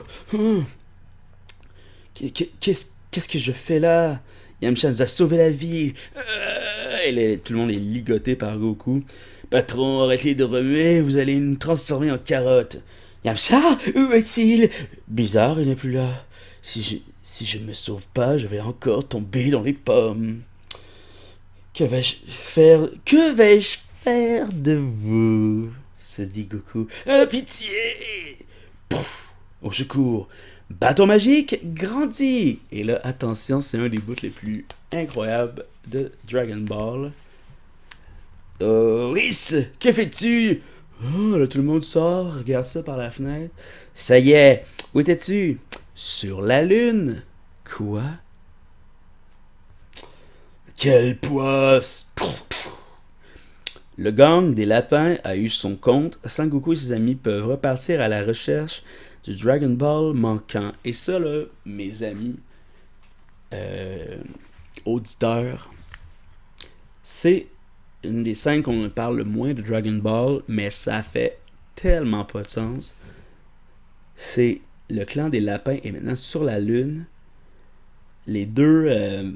[2.14, 4.20] Qu'est-ce que je fais là?
[4.62, 5.94] Yamcha nous a sauvé la vie.
[6.16, 9.04] Euh, tout le monde est ligoté par Goku.
[9.50, 12.78] Patron, arrêtez de remuer, vous allez nous transformer en carotte.
[13.26, 14.70] Yamcha, où est-il?
[15.08, 16.26] Bizarre, il n'est plus là.
[16.62, 20.42] Si je, si me sauve pas, je vais encore tomber dans les pommes.
[21.74, 25.72] Que vais-je faire Que vais-je faire de vous?
[25.98, 26.88] Se dit Goku.
[27.08, 28.38] Ah, pitié
[29.64, 30.28] Au secours
[30.70, 36.58] Bâton magique grandit Et là, attention, c'est un des bouts les plus incroyables de Dragon
[36.58, 37.12] Ball.
[38.62, 39.14] Oh,
[39.80, 40.62] que fais-tu?
[41.04, 43.54] Oh, là, tout le monde sort, regarde ça par la fenêtre.
[43.94, 45.60] Ça y est, où étais-tu?
[45.96, 47.24] Sur la lune.
[47.64, 48.04] Quoi?
[50.76, 52.12] Quelle poisse
[53.98, 56.20] Le gang des lapins a eu son compte.
[56.26, 58.84] Sangoku et ses amis peuvent repartir à la recherche
[59.24, 60.72] du Dragon Ball manquant.
[60.84, 62.38] Et ça, là, mes amis,
[63.54, 64.18] euh,
[64.86, 65.72] auditeurs,
[67.04, 67.48] c'est
[68.04, 71.40] une des scènes qu'on parle le moins de Dragon Ball, mais ça fait
[71.76, 72.96] tellement pas de sens.
[74.16, 77.06] C'est le clan des lapins est maintenant sur la lune.
[78.28, 79.32] Les deux, euh,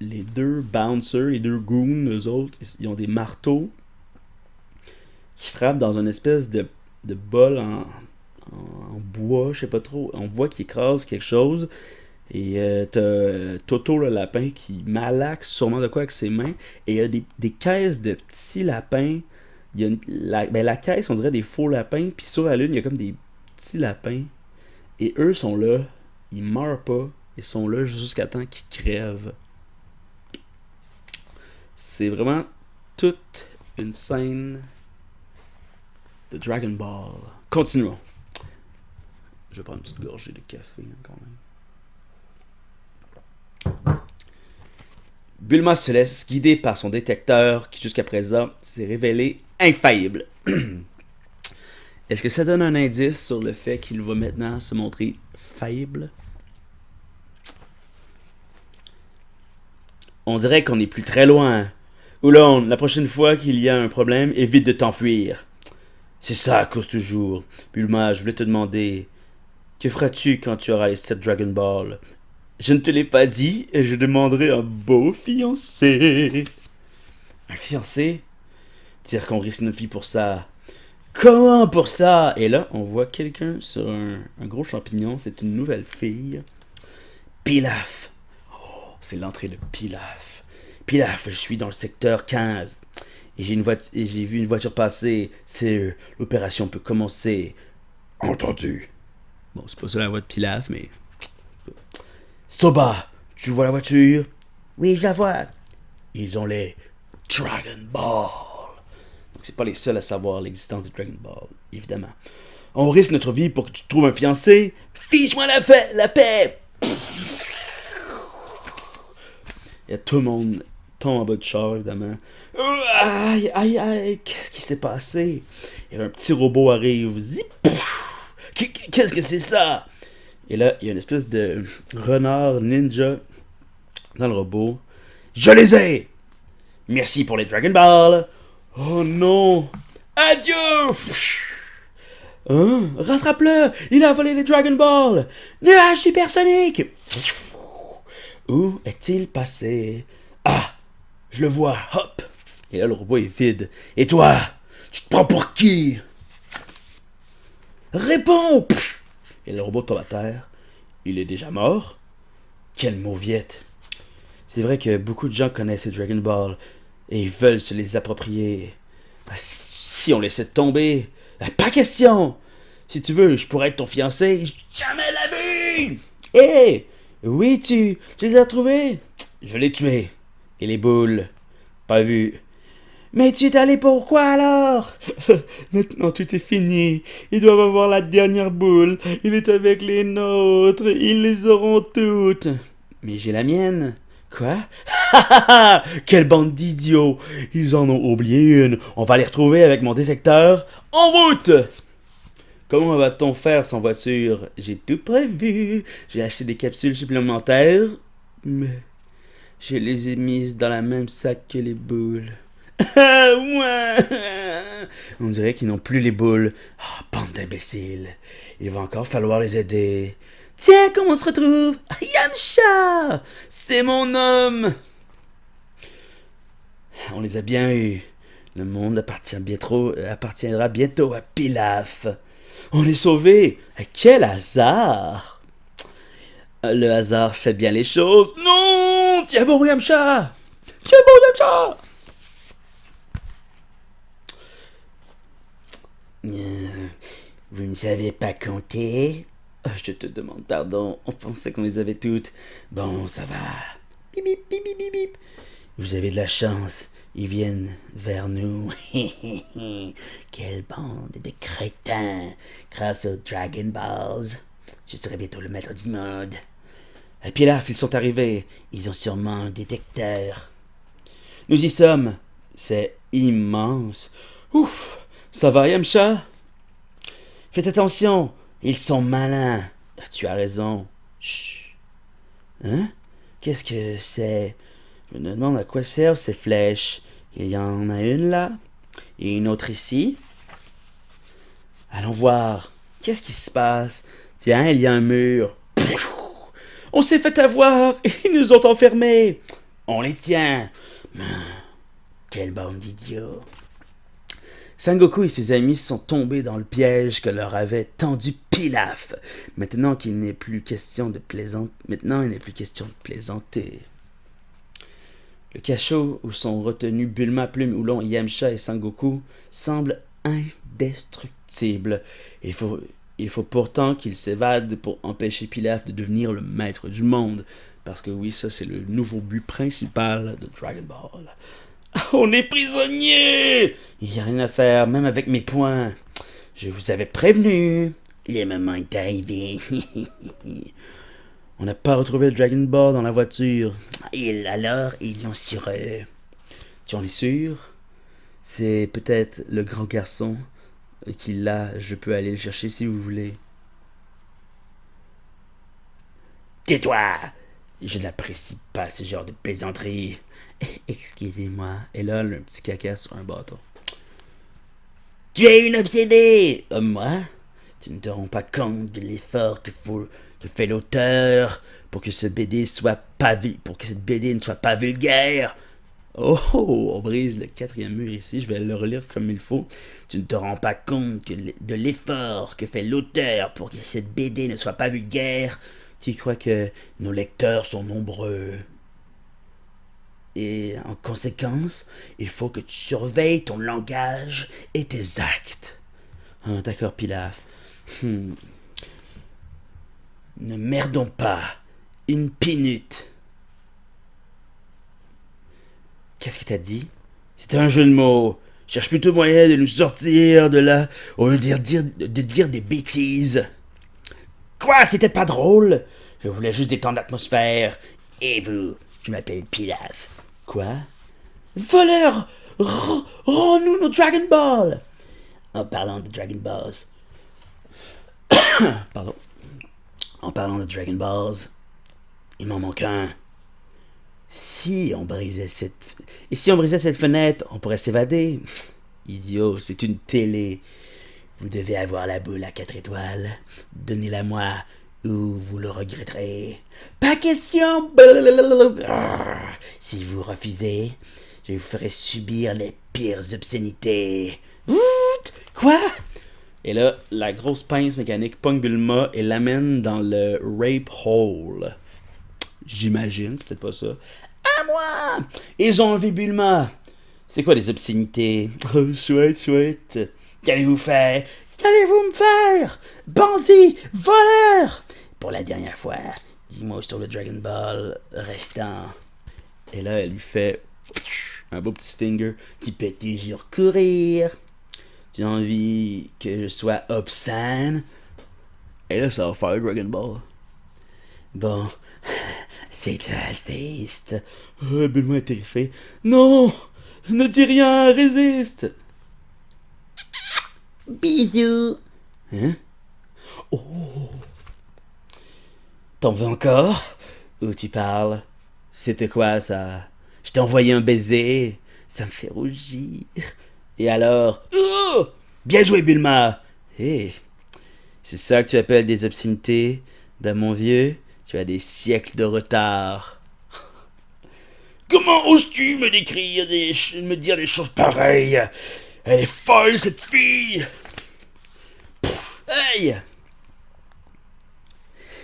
[0.00, 3.70] les deux bouncers, les deux goons, eux autres, ils ont des marteaux
[5.34, 6.66] qui frappent dans une espèce de,
[7.04, 7.86] de bol en,
[8.52, 10.10] en bois, je sais pas trop.
[10.14, 11.68] On voit qu'il écrase quelque chose.
[12.32, 16.54] Et euh, t'as euh, Toto le lapin qui malaxe sûrement de quoi avec ses mains.
[16.86, 19.20] Et il y a des, caisses de petits lapins.
[19.76, 19.98] Y
[20.50, 22.10] ben, la caisse, on dirait des faux lapins.
[22.16, 23.14] Puis sur la lune, il y a comme des
[23.56, 24.22] petits lapins.
[25.00, 25.78] Et eux sont là.
[26.32, 27.08] Ils meurent pas.
[27.36, 29.32] Ils sont là jusqu'à temps qu'ils crèvent.
[31.74, 32.44] C'est vraiment
[32.96, 33.46] toute
[33.78, 34.60] une scène
[36.30, 37.12] de Dragon Ball.
[37.48, 37.98] Continuons.
[39.50, 41.36] Je vais prendre une petite gorgée de café hein, quand même.
[45.40, 50.26] Bulma se laisse guider par son détecteur qui jusqu'à présent s'est révélé infaillible.
[52.10, 56.10] Est-ce que ça donne un indice sur le fait qu'il va maintenant se montrer faillible?
[60.26, 61.70] On dirait qu'on n'est plus très loin.
[62.22, 65.46] Oulon, la prochaine fois qu'il y a un problème, évite de t'enfuir.
[66.20, 67.44] C'est ça à cause toujours.
[67.72, 69.08] Bulma, je voulais te demander,
[69.80, 71.98] que feras-tu quand tu auras les 7 Dragon Ball?
[72.60, 76.44] Je ne te l'ai pas dit et je demanderai un beau fiancé.
[77.48, 78.20] Un fiancé?
[79.06, 80.46] Dire qu'on risque notre vie pour ça.
[81.14, 82.34] Comment pour ça?
[82.36, 85.16] Et là, on voit quelqu'un sur un, gros champignon.
[85.16, 86.42] C'est une nouvelle fille.
[87.42, 88.12] Pilaf.
[88.52, 90.44] Oh, c'est l'entrée de Pilaf.
[90.84, 92.82] Pilaf, je suis dans le secteur 15.
[93.38, 93.58] Et j'ai,
[93.94, 95.30] et j'ai vu une voiture passer.
[95.46, 97.54] C'est l'opération peut commencer.
[98.20, 98.89] Entendu.
[99.54, 100.88] Bon, c'est pas ça la voix de Pilaf, mais.
[102.48, 104.24] Soba, tu vois la voiture?
[104.78, 105.46] Oui, je la vois.
[106.14, 106.76] Ils ont les
[107.28, 108.28] Dragon Ball.
[109.34, 112.10] Donc, c'est pas les seuls à savoir l'existence des Dragon Ball, évidemment.
[112.74, 114.74] On risque notre vie pour que tu trouves un fiancé.
[114.94, 115.60] Fiche-moi la,
[115.94, 116.88] la paix Il
[119.88, 120.64] y a tout le monde
[121.00, 122.16] tombe en bas de char, évidemment.
[123.00, 125.42] Aïe, aïe, aïe, qu'est-ce qui s'est passé?
[125.90, 127.18] Et un petit robot arrive.
[127.18, 127.46] Zip!
[128.90, 129.86] Qu'est-ce que c'est ça?
[130.48, 131.64] Et là, il y a une espèce de
[131.96, 133.16] renard ninja
[134.18, 134.78] dans le robot.
[135.34, 136.08] Je les ai!
[136.88, 138.28] Merci pour les Dragon Ball!
[138.76, 139.68] Oh non!
[140.16, 140.54] Adieu!
[142.48, 142.90] Hein?
[142.98, 143.70] Rattrape-le!
[143.92, 145.28] Il a volé les Dragon Ball!
[145.62, 146.82] Nuage supersonique!
[148.48, 150.04] Où est-il passé?
[150.44, 150.72] Ah!
[151.30, 151.78] Je le vois!
[151.94, 152.22] Hop!
[152.72, 153.70] Et là, le robot est vide.
[153.96, 154.36] Et toi?
[154.90, 156.00] Tu te prends pour qui?
[157.92, 158.68] Réponds
[159.46, 160.48] Et le robot tombe à terre.
[161.04, 161.98] Il est déjà mort.
[162.76, 163.64] Quelle mauviette.
[164.46, 166.56] C'est vrai que beaucoup de gens connaissent Dragon Ball
[167.08, 168.74] et veulent se les approprier.
[169.28, 171.08] Ah, si on laissait tomber,
[171.40, 172.36] ah, pas question.
[172.88, 174.44] Si tu veux, je pourrais être ton fiancé.
[174.74, 175.98] Jamais la vie.
[176.34, 176.86] Hé,
[177.22, 178.98] oui, tu, tu les as trouvés?
[179.42, 180.10] Je l'ai tué.
[180.60, 181.28] Et les boules,
[181.86, 182.40] pas vu.
[183.12, 184.92] Mais tu es allé pourquoi alors?
[185.72, 187.02] Maintenant tout est fini.
[187.32, 188.98] Ils doivent avoir la dernière boule.
[189.24, 190.86] Il est avec les nôtres.
[190.86, 192.46] Ils les auront toutes.
[193.02, 193.96] Mais j'ai la mienne.
[194.30, 194.58] Quoi?
[196.06, 197.18] Quelle bande d'idiots
[197.52, 198.78] Ils en ont oublié une.
[198.96, 200.66] On va les retrouver avec mon détecteur.
[200.92, 201.50] En route
[202.68, 204.48] Comment va-t-on faire sans voiture?
[204.56, 205.82] J'ai tout prévu.
[206.08, 207.88] J'ai acheté des capsules supplémentaires.
[208.44, 208.78] Mais
[209.58, 212.30] je les ai mises dans la même sac que les boules.
[215.20, 216.52] On dirait qu'ils n'ont plus les boules.
[216.80, 218.08] Oh, bande d'imbéciles.
[218.60, 220.16] Il va encore falloir les aider.
[220.56, 221.78] Tiens, comment on se retrouve?
[222.02, 224.74] Yamcha C'est mon homme
[227.14, 228.02] On les a bien eus.
[228.56, 232.06] Le monde appartient bientôt, appartiendra bientôt à Pilaf.
[232.72, 233.58] On est sauvés
[233.92, 235.40] Quel hasard?
[236.62, 238.34] Le hasard fait bien les choses.
[238.44, 240.32] Non Tiens bon, Yamcha
[240.82, 241.76] Tiens bon, Yamcha
[247.52, 249.26] Vous ne savez pas compter?
[249.64, 252.32] Ah, Je te demande pardon, on pensait qu'on les avait toutes.
[252.70, 253.36] Bon, ça va.
[254.14, 255.18] Bip, bip, bip, bip, bip.
[255.78, 258.70] Vous avez de la chance, ils viennent vers nous.
[260.30, 262.30] Quelle bande de crétins
[262.70, 264.28] Grâce aux Dragon Balls,
[264.86, 266.34] je serai bientôt le maître du monde.
[267.24, 268.46] Et puis là, ils sont arrivés.
[268.72, 270.50] Ils ont sûrement un détecteur.
[271.48, 272.16] Nous y sommes.
[272.54, 274.10] C'est immense.
[274.52, 274.99] Ouf
[275.32, 276.24] Ça va, Yamcha?
[277.52, 279.64] Faites attention, ils sont malins.
[279.98, 280.86] Ah, tu as raison.
[281.18, 281.76] Chut.
[282.64, 282.88] Hein?
[283.40, 284.56] Qu'est-ce que c'est?
[285.12, 287.02] Je me demande à quoi servent ces flèches.
[287.36, 288.52] Il y en a une là,
[289.18, 290.16] et une autre ici.
[291.92, 292.72] Allons voir.
[293.00, 294.04] Qu'est-ce qui se passe?
[294.38, 295.56] Tiens, il y a un mur.
[296.92, 299.40] On s'est fait avoir Ils nous ont enfermés
[299.86, 300.70] On les tient
[302.30, 303.40] Quelle bande d'idiots
[304.80, 309.14] Sangoku et ses amis sont tombés dans le piège que leur avait tendu Pilaf.
[309.58, 313.80] Maintenant qu'il n'est plus question de plaisanter, maintenant il n'est plus question de plaisanter.
[315.54, 319.20] Le cachot où sont retenus Bulma, Plume, Oulon, Yamcha et Sangoku
[319.50, 322.00] semble indestructible.
[322.42, 322.80] Il faut,
[323.18, 327.44] il faut pourtant qu'il s'évade pour empêcher Pilaf de devenir le maître du monde.
[327.84, 331.36] Parce que oui, ça c'est le nouveau but principal de Dragon Ball.
[332.12, 335.92] On est prisonniers Il n'y a rien à faire, même avec mes poings.
[336.54, 337.92] Je vous avais prévenu.
[338.28, 339.58] Le moment est arrivé.
[341.58, 343.74] On n'a pas retrouvé le Dragon Ball dans la voiture.
[344.12, 346.04] Et alors, ils l'ont sur eux.
[346.86, 347.74] Tu en es sûr?
[348.42, 350.36] C'est peut-être le grand garçon
[351.18, 351.78] qui l'a.
[351.78, 353.34] Je peux aller le chercher si vous voulez.
[356.64, 357.16] Tais-toi
[357.82, 360.18] Je n'apprécie pas ce genre de plaisanterie.
[360.88, 361.76] Excusez-moi.
[361.94, 363.58] Et là, le petit caca sur un bâton.
[365.32, 367.20] Tu es une obsédée euh, Moi
[367.80, 372.26] Tu ne te rends pas compte de l'effort que, que fait l'auteur pour que ce
[372.26, 375.56] BD soit pas pour que cette BD ne soit pas vulgaire.
[376.14, 379.66] Oh, on brise le quatrième mur ici, je vais le relire comme il faut.
[380.08, 384.48] Tu ne te rends pas compte de l'effort que fait l'auteur pour que cette BD
[384.48, 385.58] ne soit pas vulgaire.
[386.00, 388.58] Tu crois que nos lecteurs sont nombreux?
[390.34, 391.86] Et en conséquence,
[392.18, 395.78] il faut que tu surveilles ton langage et tes actes.
[396.46, 397.42] Ah, D'accord, Pilaf.
[398.02, 398.34] Hmm.
[400.40, 401.42] Ne merdons pas.
[402.08, 403.08] Une pinute.
[406.18, 406.88] Qu'est-ce qu'il t'a dit?
[407.36, 408.40] C'était un jeu de mots.
[408.66, 410.88] Cherche plutôt moyen de nous sortir de là
[411.18, 413.44] au lieu de dire, de dire des bêtises.
[414.60, 415.84] Quoi C'était pas drôle?
[416.22, 417.78] Je voulais juste détendre l'atmosphère.
[418.20, 420.22] Et vous Je m'appelle Pilaf.
[420.46, 420.76] Quoi?
[421.56, 424.80] Voleur Rends-nous nos Dragon Ball
[425.54, 426.74] En parlant de Dragon Balls.
[428.92, 429.14] Pardon.
[430.20, 431.48] En parlant de Dragon Balls,
[432.38, 433.08] il m'en manque un.
[434.28, 435.96] Si on brisait cette.
[436.30, 438.40] Et si on brisait cette fenêtre, on pourrait s'évader.
[439.06, 440.60] Idiot, c'est une télé.
[441.40, 443.30] Vous devez avoir la boule à quatre étoiles.
[443.72, 444.62] Donnez-la moi
[445.06, 446.58] ou vous le regretterez.
[447.00, 447.90] Pas question.
[449.78, 450.92] Si vous refusez,
[451.48, 454.38] je vous ferai subir les pires obscénités.
[455.54, 455.80] Quoi?
[456.62, 461.74] Et là, la grosse pince mécanique pogne Bulma et l'amène dans le rape hole.
[462.66, 463.96] J'imagine, c'est peut-être pas ça.
[464.58, 465.26] À moi!
[465.58, 466.70] Ils ont enlevé Bulma.
[467.26, 468.50] C'est quoi les obscénités?
[468.74, 470.10] Oh, chouette, chouette.
[470.42, 471.26] Qu'allez-vous faire?
[471.58, 472.80] Qu'allez-vous me faire?
[473.06, 473.76] Bandit!
[473.92, 474.84] Voleur!
[475.18, 475.98] Pour la dernière fois,
[476.48, 478.86] dis-moi sur le Dragon Ball restant.
[479.74, 480.62] Et là, elle lui fait
[481.52, 482.36] un beau petit finger.
[482.60, 484.30] Tu peux toujours courir.
[485.12, 487.84] Tu as envie que je sois obscène?
[488.88, 490.20] Et là, ça va faire Dragon Ball.
[491.34, 491.68] Bon,
[492.70, 494.14] c'est triste.
[494.62, 495.70] Oh, est terrifié.
[496.02, 496.50] Non!
[497.10, 498.70] Ne dis rien, résiste!
[500.90, 501.78] Bisous!
[502.32, 502.56] Hein?
[503.52, 504.10] Oh!
[506.00, 506.82] T'en veux encore?
[507.40, 508.22] Ou tu parles?
[508.72, 509.86] C'était quoi ça?
[510.24, 511.60] Je t'ai envoyé un baiser.
[511.86, 513.02] Ça me fait rougir.
[513.78, 514.42] Et alors?
[514.52, 515.06] Oh!
[515.46, 516.42] Bien joué, Bulma!
[516.78, 517.14] Hé!
[518.02, 519.82] c'est ça que tu appelles des obscénités?
[520.20, 523.20] Ben, mon vieux, tu as des siècles de retard.
[524.88, 526.72] Comment oses-tu me décrire des
[527.02, 528.42] me dire des choses pareilles?
[529.04, 530.66] Elle est folle cette fille.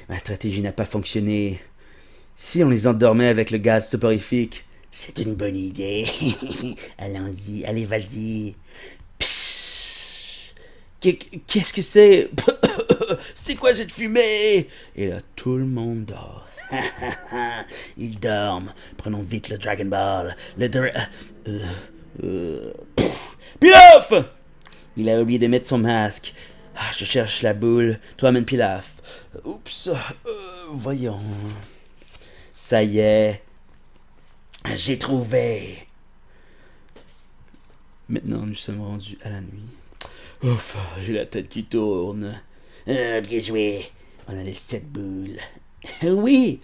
[0.08, 1.60] Ma stratégie n'a pas fonctionné.
[2.34, 6.06] Si on les endormait avec le gaz soporifique, c'est une bonne idée.
[6.98, 8.54] Allons-y, allez, vas-y.
[11.00, 12.30] Qu'est-ce que c'est?
[13.34, 14.68] C'est quoi cette fumée?
[14.96, 16.48] Et là, tout le monde dort.
[17.96, 18.72] Ils dorment.
[18.96, 20.36] Prenons vite le Dragon Ball.
[20.58, 20.68] Le
[21.46, 21.60] euh,
[22.24, 22.72] euh,
[23.60, 24.12] Pilaf
[24.96, 26.34] Il a oublié de mettre son masque.
[26.78, 27.98] Ah, je cherche la boule.
[28.18, 28.92] Toi, amène Pilaf.
[29.44, 29.88] Oups.
[29.88, 31.18] Euh, voyons.
[32.52, 33.42] Ça y est.
[34.74, 35.86] J'ai trouvé.
[38.08, 39.70] Maintenant, nous sommes rendus à la nuit.
[40.42, 42.40] Ouf, j'ai la tête qui tourne.
[42.86, 43.90] Ah, bien joué.
[44.28, 45.40] On a les sept boules.
[46.02, 46.60] Oui.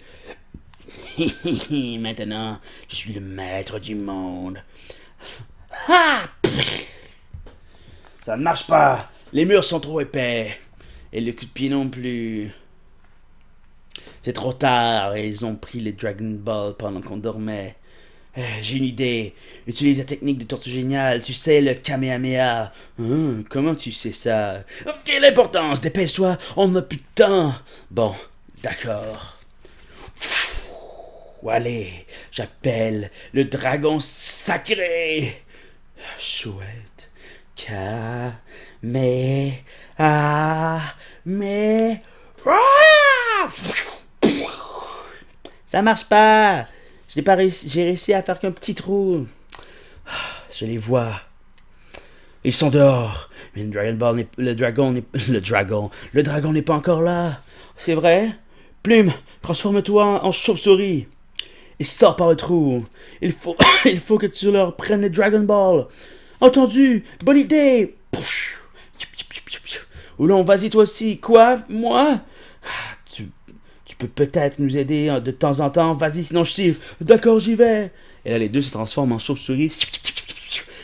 [1.99, 4.61] Maintenant, je suis le maître du monde.
[5.87, 6.25] Ah
[8.23, 9.09] Ça ne marche pas.
[9.33, 10.55] Les murs sont trop épais.
[11.11, 12.51] Et le coup de pied non plus.
[14.21, 17.75] C'est trop tard ils ont pris les Dragon Ball pendant qu'on dormait.
[18.37, 19.33] Euh, j'ai une idée.
[19.67, 21.21] Utilise la technique de Tortue Géniale.
[21.21, 22.71] Tu sais, le Kamehameha.
[22.99, 24.63] Hein, comment tu sais ça?
[25.03, 25.81] Quelle importance?
[25.81, 27.53] Dépêche-toi, on n'a plus de temps.
[27.91, 28.13] Bon,
[28.61, 29.39] d'accord.
[31.47, 35.41] Allez, j'appelle le dragon sacré.
[36.17, 37.09] Chouette.
[38.83, 39.63] Mais,
[39.97, 40.81] ah,
[41.25, 42.01] mais,
[42.45, 43.47] ah!
[45.65, 46.65] Ça marche pas.
[47.15, 47.69] Je pas réussi.
[47.69, 49.25] J'ai réussi à faire qu'un petit trou.
[50.53, 51.13] Je les vois.
[52.43, 53.29] Ils sont dehors.
[53.55, 55.89] Mais le Dragon Ball le dragon n'est le dragon.
[56.11, 57.39] Le dragon n'est pas encore là.
[57.77, 58.31] C'est vrai?
[58.83, 61.07] Plume, transforme-toi en chauve-souris.
[61.79, 62.83] Et sors par le trou.
[63.21, 63.55] Il faut,
[63.85, 65.87] il faut que tu leur prennes le Dragon Ball.
[66.41, 67.03] Entendu?
[67.23, 67.95] Bonne idée.
[70.19, 71.19] Oulon, vas-y toi aussi.
[71.19, 71.59] Quoi?
[71.69, 72.19] Moi?
[73.85, 75.93] Tu peux peut-être nous aider hein, de temps en temps.
[75.93, 76.79] Vas-y, sinon je siffle.
[77.01, 77.91] D'accord, j'y vais.
[78.25, 79.85] Et là, les deux se transforment en chauve-souris.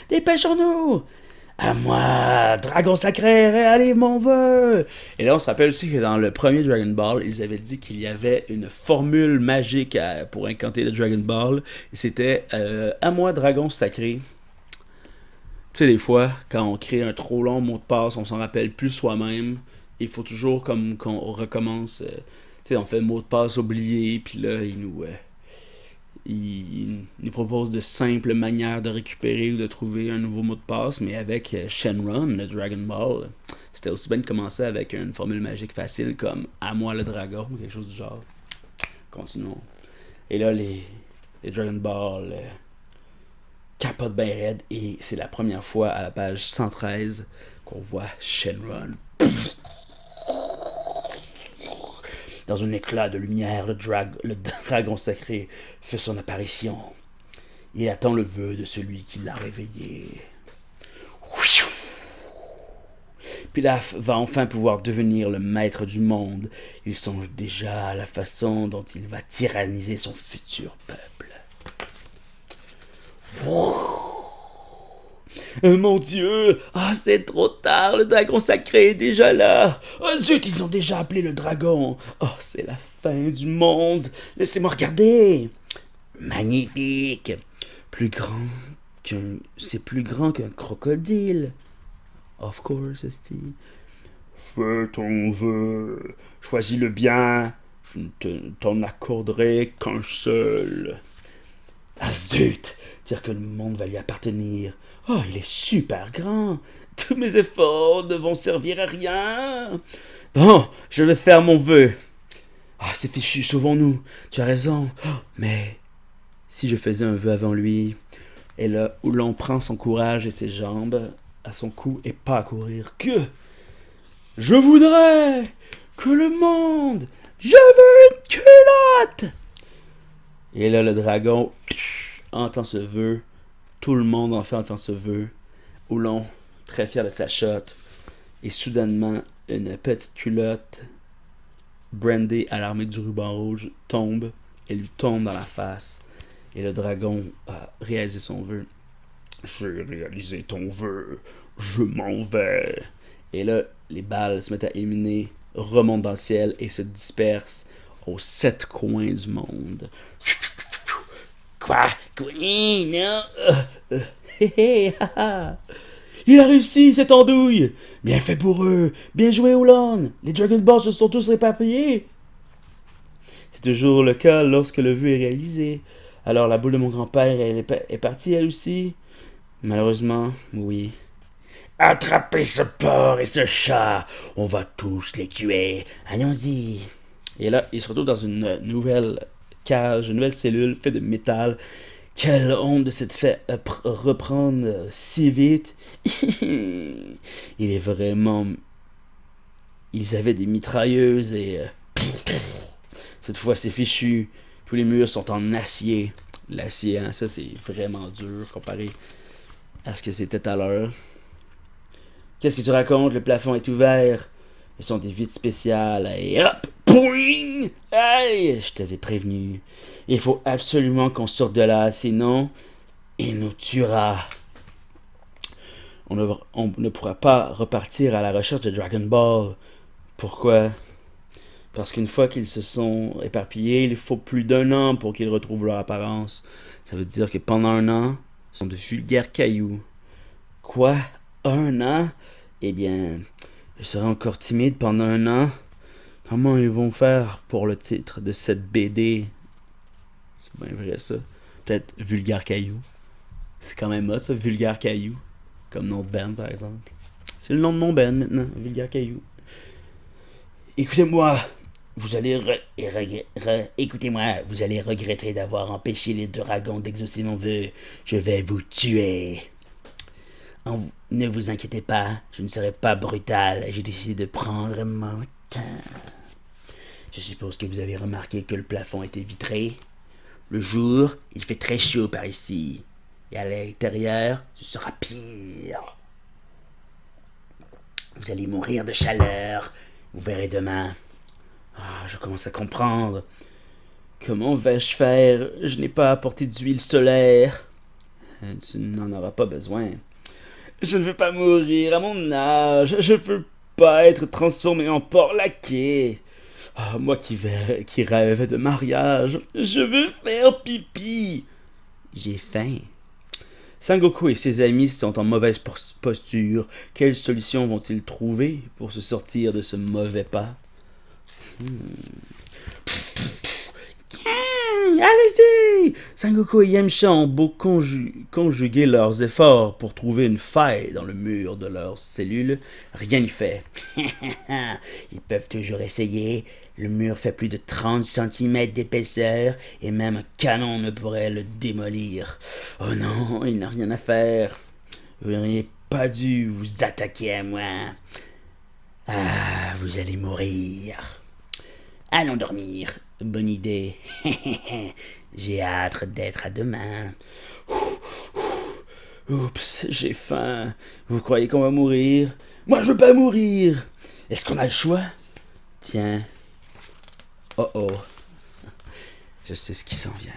[0.09, 1.03] Dépêchons-nous!
[1.57, 4.85] À moi, dragon sacré, allez mon vœu!
[5.17, 7.79] Et là, on se rappelle aussi que dans le premier Dragon Ball, ils avaient dit
[7.79, 9.97] qu'il y avait une formule magique
[10.31, 11.61] pour incanter le Dragon Ball.
[11.91, 14.19] C'était euh, À moi, dragon sacré.
[15.73, 18.37] Tu sais, des fois, quand on crée un trop long mot de passe, on s'en
[18.37, 19.59] rappelle plus soi-même.
[19.99, 22.01] Il faut toujours comme qu'on recommence.
[22.01, 25.13] Euh, on fait mot de passe oublié, puis là, il nous, euh,
[26.25, 30.61] il, nous propose de simples manières de récupérer ou de trouver un nouveau mot de
[30.65, 33.29] passe, mais avec euh, Shenron, le Dragon Ball,
[33.73, 37.47] c'était aussi bien de commencer avec une formule magique facile comme À moi le dragon,
[37.51, 38.23] ou quelque chose du genre.
[39.11, 39.61] Continuons.
[40.29, 40.83] Et là, les,
[41.43, 42.33] les Dragon Ball
[43.79, 47.25] capotent bien et c'est la première fois à la page 113
[47.65, 48.91] qu'on voit Shenron.
[52.45, 53.77] Dans un éclat de lumière, le,
[54.23, 55.47] le dragon sacré
[55.81, 56.77] fait son apparition.
[57.75, 60.07] Il attend le vœu de celui qui l'a réveillé.
[63.53, 66.49] Pilaf va enfin pouvoir devenir le maître du monde.
[66.85, 71.28] Il songe déjà à la façon dont il va tyranniser son futur peuple.
[75.63, 80.45] Euh, mon Dieu Ah, c'est trop tard, le dragon sacré est déjà là Oh zut,
[80.47, 85.49] ils ont déjà appelé le dragon Oh, c'est la fin du monde Laissez-moi regarder
[86.19, 87.33] Magnifique
[87.91, 88.47] Plus grand
[89.03, 89.37] qu'un...
[89.57, 91.51] C'est plus grand qu'un crocodile
[92.39, 93.53] Of course, Esti.
[94.33, 96.15] Fais ton vœu.
[96.41, 97.53] Choisis le bien.
[97.93, 97.99] Je
[98.29, 100.99] ne t'en accorderai qu'un seul.
[101.99, 102.77] Ah zut
[103.17, 104.73] Que le monde va lui appartenir.
[105.07, 106.59] Oh, il est super grand.
[106.95, 109.81] Tous mes efforts ne vont servir à rien.
[110.35, 111.93] Bon, je vais faire mon vœu.
[112.77, 113.99] Ah, c'est fichu, sauvons-nous.
[114.29, 114.89] Tu as raison.
[115.07, 115.77] Oh, mais
[116.49, 117.95] si je faisais un vœu avant lui,
[118.59, 121.11] et là où l'on prend son courage et ses jambes
[121.43, 123.19] à son cou et pas à courir, que
[124.37, 125.45] je voudrais
[125.97, 127.07] que le monde,
[127.39, 129.33] je veux une culotte.
[130.53, 131.51] Et là, le dragon
[132.31, 133.21] entend ce vœu.
[133.81, 135.29] Tout le monde en fait entend ce vœu.
[135.89, 136.25] Oulon,
[136.65, 137.63] très fier de sa shot.
[138.43, 140.85] Et soudainement, une petite culotte
[141.91, 144.31] brandée à l'armée du ruban rouge tombe.
[144.69, 146.01] Et lui tombe dans la face.
[146.55, 148.65] Et le dragon a réalisé son vœu.
[149.43, 151.19] J'ai réalisé ton vœu.
[151.57, 152.81] Je m'en vais.
[153.33, 157.67] Et là, les balles se mettent à éliminer, remontent dans le ciel et se dispersent
[158.05, 159.89] aux sept coins du monde.
[161.69, 161.85] Quoi
[162.17, 163.21] non
[163.91, 165.51] euh,
[166.25, 167.73] Il a réussi, cette andouille.
[168.03, 168.91] Bien fait pour eux.
[169.13, 172.07] Bien joué, Oulon Les Dragon Balls se sont tous réparpillés
[173.51, 175.81] C'est toujours le cas lorsque le vœu est réalisé.
[176.25, 178.95] Alors la boule de mon grand-père, est, partie, elle aussi.
[179.61, 180.89] Malheureusement, oui.
[181.77, 184.07] Attrapez ce porc et ce chat.
[184.35, 185.85] On va tous les tuer.
[186.07, 186.79] Allons-y.
[187.39, 189.19] Et là, il se retrouve dans une nouvelle
[189.71, 191.57] une nouvelle cellule faite de métal.
[192.15, 193.41] Quelle honte de s'être fait
[193.83, 195.75] reprendre si vite.
[196.41, 197.17] Il
[197.59, 198.45] est vraiment...
[199.93, 201.61] Ils avaient des mitrailleuses et...
[201.61, 201.65] Euh,
[203.21, 204.29] cette fois, c'est fichu.
[204.65, 206.13] Tous les murs sont en acier.
[206.49, 208.89] L'acier, hein, ça, c'est vraiment dur comparé
[209.85, 210.91] à ce que c'était à l'heure.
[212.39, 213.13] Qu'est-ce que tu racontes?
[213.13, 214.29] Le plafond est ouvert.
[214.79, 216.09] Ce sont des vitres spéciales.
[216.17, 216.67] Et hop!
[216.85, 217.69] Pouing!
[217.91, 218.61] Hey!
[218.61, 219.61] Je t'avais prévenu.
[220.07, 222.49] Il faut absolument qu'on sorte de là, sinon,
[223.17, 224.17] il nous tuera.
[226.09, 229.55] On ne, on ne pourra pas repartir à la recherche de Dragon Ball.
[230.17, 230.71] Pourquoi?
[231.73, 235.65] Parce qu'une fois qu'ils se sont éparpillés, il faut plus d'un an pour qu'ils retrouvent
[235.65, 236.43] leur apparence.
[236.85, 238.17] Ça veut dire que pendant un an,
[238.51, 239.79] ce sont de vulgaires cailloux.
[240.63, 240.95] Quoi?
[241.43, 242.09] Un an?
[242.61, 243.19] Eh bien,
[243.79, 245.51] je serai encore timide pendant un an.
[246.27, 249.25] Comment ils vont faire pour le titre de cette BD
[250.41, 251.15] C'est bien vrai ça.
[251.65, 252.79] Peut-être Vulgaire Caillou.
[253.59, 255.17] C'est quand même hot ça, Vulgaire Caillou.
[255.69, 256.91] Comme nom de band par exemple.
[257.39, 259.21] C'est le nom de mon band maintenant, Vulgaire Caillou.
[260.77, 261.39] Écoutez-moi,
[261.95, 262.39] vous allez
[263.77, 267.69] écoutez-moi, vous allez regretter d'avoir empêché les dragons d'exaucer mon vœu.
[268.05, 269.41] Je vais vous tuer.
[271.11, 273.65] Ne vous inquiétez pas, je ne serai pas brutal.
[273.69, 275.59] J'ai décidé de prendre mon temps.
[277.11, 279.75] Je suppose que vous avez remarqué que le plafond était vitré.
[280.49, 282.83] Le jour, il fait très chaud par ici.
[283.31, 285.97] Et à l'intérieur, ce sera pire.
[288.15, 289.73] Vous allez mourir de chaleur.
[290.13, 290.95] Vous verrez demain.
[291.77, 293.23] Ah, je commence à comprendre.
[294.25, 295.49] Comment vais-je faire?
[295.61, 297.65] Je n'ai pas apporté d'huile solaire.
[298.61, 299.91] Tu n'en auras pas besoin.
[300.81, 302.95] Je ne veux pas mourir à mon âge.
[302.99, 306.19] Je ne veux pas être transformé en porc laqué.
[306.75, 311.43] Ah, moi qui, vais, rêve de mariage, je veux faire pipi.
[312.13, 312.77] J'ai faim.
[313.81, 315.59] Sangoku et ses amis sont en mauvaise
[316.01, 316.67] posture.
[316.93, 320.55] Quelle solution vont-ils trouver pour se sortir de ce mauvais pas?
[321.59, 321.65] Hmm.
[324.97, 331.13] Allez-y Sangoku et Yamcha ont beau conjuguer leurs efforts pour trouver une faille dans le
[331.13, 332.59] mur de leur cellule,
[332.93, 333.63] rien n'y fait.
[333.97, 336.45] Ils peuvent toujours essayer.
[336.77, 341.43] Le mur fait plus de 30 cm d'épaisseur et même un canon ne pourrait le
[341.43, 342.39] démolir.
[342.79, 344.57] Oh non, il n'a rien à faire.
[345.21, 347.61] Vous n'auriez pas dû vous attaquer à moi.
[349.07, 350.95] Ah, vous allez mourir.
[352.11, 352.99] Allons dormir.
[353.21, 353.95] Bonne idée.
[355.35, 357.13] j'ai hâte d'être à demain.
[359.29, 360.73] Oups, j'ai faim.
[361.09, 362.33] Vous croyez qu'on va mourir?
[362.65, 363.85] Moi, je veux pas mourir.
[364.29, 365.01] Est-ce qu'on a le choix?
[365.81, 366.21] Tiens.
[367.57, 367.91] Oh oh.
[369.45, 370.31] Je sais ce qui s'en vient.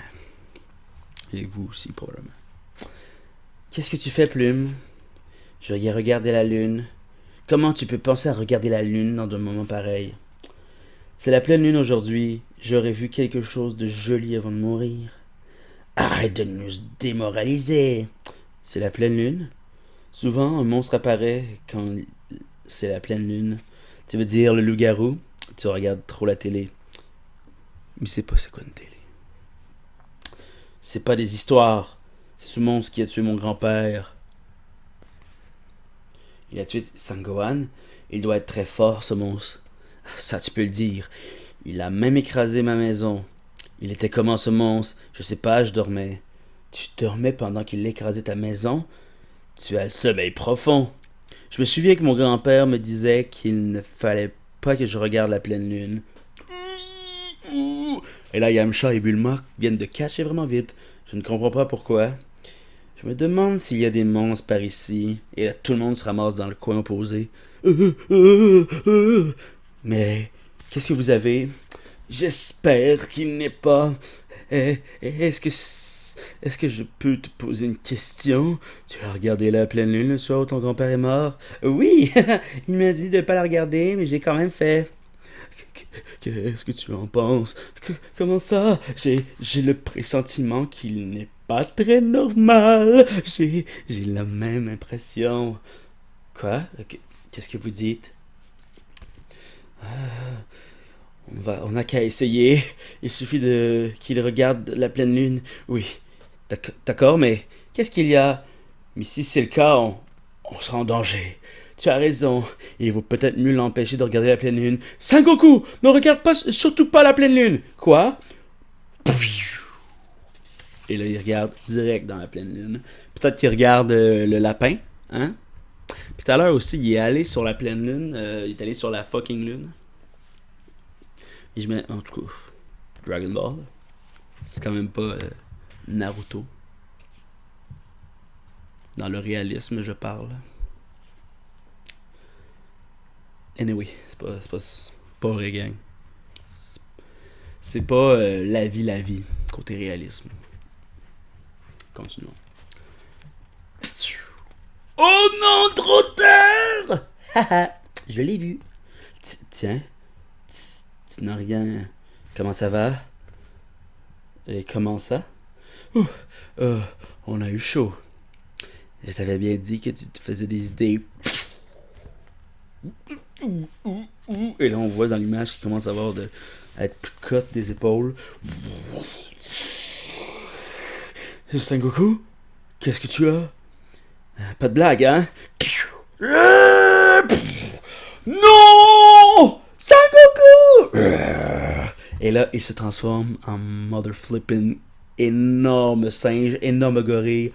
[1.33, 2.31] Et vous aussi, probablement.
[3.71, 4.75] Qu'est-ce que tu fais, Plume?
[5.61, 6.87] Je regarder la lune.
[7.47, 10.15] Comment tu peux penser à regarder la lune dans un moment pareil?
[11.23, 12.43] C'est la pleine lune aujourd'hui.
[12.61, 15.09] J'aurais vu quelque chose de joli avant de mourir.
[15.95, 18.09] Arrête de nous démoraliser.
[18.65, 19.49] C'est la pleine lune.
[20.11, 21.95] Souvent, un monstre apparaît quand
[22.67, 23.59] c'est la pleine lune.
[24.09, 25.17] Tu veux dire le loup-garou?
[25.57, 26.71] Tu regardes trop la télé.
[28.01, 28.91] Mais c'est pas c'est quoi une télé?
[30.81, 31.99] C'est pas des histoires.
[32.37, 34.17] C'est ce monstre qui a tué mon grand-père.
[36.51, 37.67] Il a tué Sangohan.
[38.11, 39.62] Il doit être très fort, ce monstre.
[40.17, 41.11] Ça, tu peux le dire.
[41.65, 43.25] Il a même écrasé ma maison.
[43.81, 46.21] Il était comment ce monstre Je sais pas, je dormais.
[46.71, 48.85] Tu dormais pendant qu'il écrasait ta maison?
[49.57, 50.91] Tu as le sommeil profond.
[51.51, 55.31] Je me souviens que mon grand-père me disait qu'il ne fallait pas que je regarde
[55.31, 56.03] la pleine lune.
[58.33, 60.75] Et là, Yamcha et Bulma viennent de cacher vraiment vite.
[61.11, 62.13] Je ne comprends pas pourquoi.
[63.03, 65.19] Je me demande s'il y a des monstres par ici.
[65.37, 67.29] Et là, tout le monde se ramasse dans le coin opposé.
[69.85, 70.31] Mais
[70.71, 71.49] qu'est-ce que vous avez?
[72.09, 73.95] J'espère qu'il n'est pas.
[74.51, 75.49] Eh, est-ce que
[76.43, 78.59] est-ce que je peux te poser une question?
[78.87, 81.39] Tu as regardé la pleine lune le soir où ton grand-père est mort?
[81.63, 82.13] Oui,
[82.69, 84.91] il m'a dit de ne pas la regarder, mais j'ai quand même fait.
[86.21, 87.55] Qu'est-ce que tu en penses?
[88.17, 88.81] Comment ça?
[88.97, 93.07] J'ai le pressentiment qu'il n'est pas très normal.
[93.37, 93.65] J'ai
[94.07, 95.59] la même impression.
[96.35, 96.63] Quoi?
[97.31, 98.13] Qu'est-ce que vous dites?
[99.83, 102.63] On, va, on n'a qu'à essayer.
[103.03, 105.41] Il suffit de qu'il regarde la pleine lune.
[105.69, 106.01] Oui,
[106.87, 108.45] d'accord, mais qu'est-ce qu'il y a?
[108.97, 109.97] Mais si c'est le cas, on,
[110.61, 111.39] sera en danger.
[111.77, 112.45] Tu as raison.
[112.79, 114.79] Il vaut peut-être mieux l'empêcher de regarder la pleine lune.
[114.99, 117.61] Sangoku, ne regarde pas, surtout pas la pleine lune.
[117.77, 118.19] Quoi?
[120.89, 122.81] Et là, il regarde direct dans la pleine lune.
[123.15, 124.77] Peut-être qu'il regarde euh, le lapin,
[125.11, 125.35] hein?
[126.17, 128.15] Puis tout à l'heure aussi, il est allé sur la pleine lune.
[128.15, 129.71] Euh, il est allé sur la fucking lune.
[131.57, 132.33] Et je mets, en tout cas,
[133.07, 133.57] Dragon Ball.
[134.43, 135.31] C'est quand même pas euh,
[135.89, 136.45] Naruto.
[138.97, 140.29] Dans le réalisme, je parle.
[143.59, 144.59] Anyway, c'est pas, c'est pas,
[145.21, 145.73] pas vrai, gang.
[147.61, 149.23] C'est pas euh, la vie, la vie,
[149.53, 150.29] côté réalisme.
[151.95, 152.35] Continuons.
[154.97, 157.07] Oh non, trop tard!
[158.09, 158.61] Je l'ai vu.
[159.51, 159.81] Tiens,
[161.15, 161.89] tu, n'as rien.
[162.37, 162.93] Comment ça va?
[164.47, 165.25] Et comment ça?
[166.59, 166.81] Euh,
[167.27, 167.95] on a eu chaud.
[169.05, 171.01] Je t'avais bien dit que tu faisais des idées.
[174.59, 176.29] Et là, on voit dans l'image qu'il commence à avoir de,
[176.77, 178.15] à être plus cote des épaules.
[181.55, 182.23] Sengoku,
[182.81, 183.51] qu'est-ce que tu as?
[184.59, 185.27] Pas de blague, hein?
[188.27, 190.97] Non Sengoku
[192.21, 194.79] Et là, il se transforme en mother flipping
[195.19, 197.53] énorme singe, énorme gorille.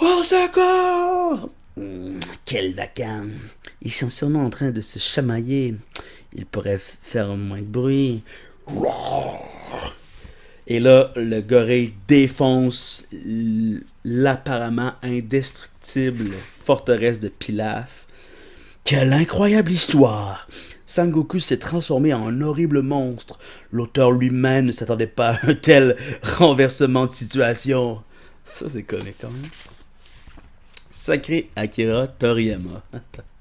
[0.00, 3.34] Oh, secours Hmm, quel vacarme
[3.82, 5.76] Ils sont sûrement en train de se chamailler.
[6.34, 8.22] Ils pourraient faire moins de bruit.
[10.66, 13.06] Et là, le gorille défonce
[14.04, 18.06] l'apparemment indestructible forteresse de Pilaf.
[18.84, 20.48] Quelle incroyable histoire
[20.86, 23.38] Sangoku s'est transformé en un horrible monstre.
[23.70, 28.02] L'auteur lui-même ne s'attendait pas à un tel renversement de situation.
[28.54, 29.50] Ça, c'est comique quand même.
[30.90, 32.82] Sacré Akira Toriyama.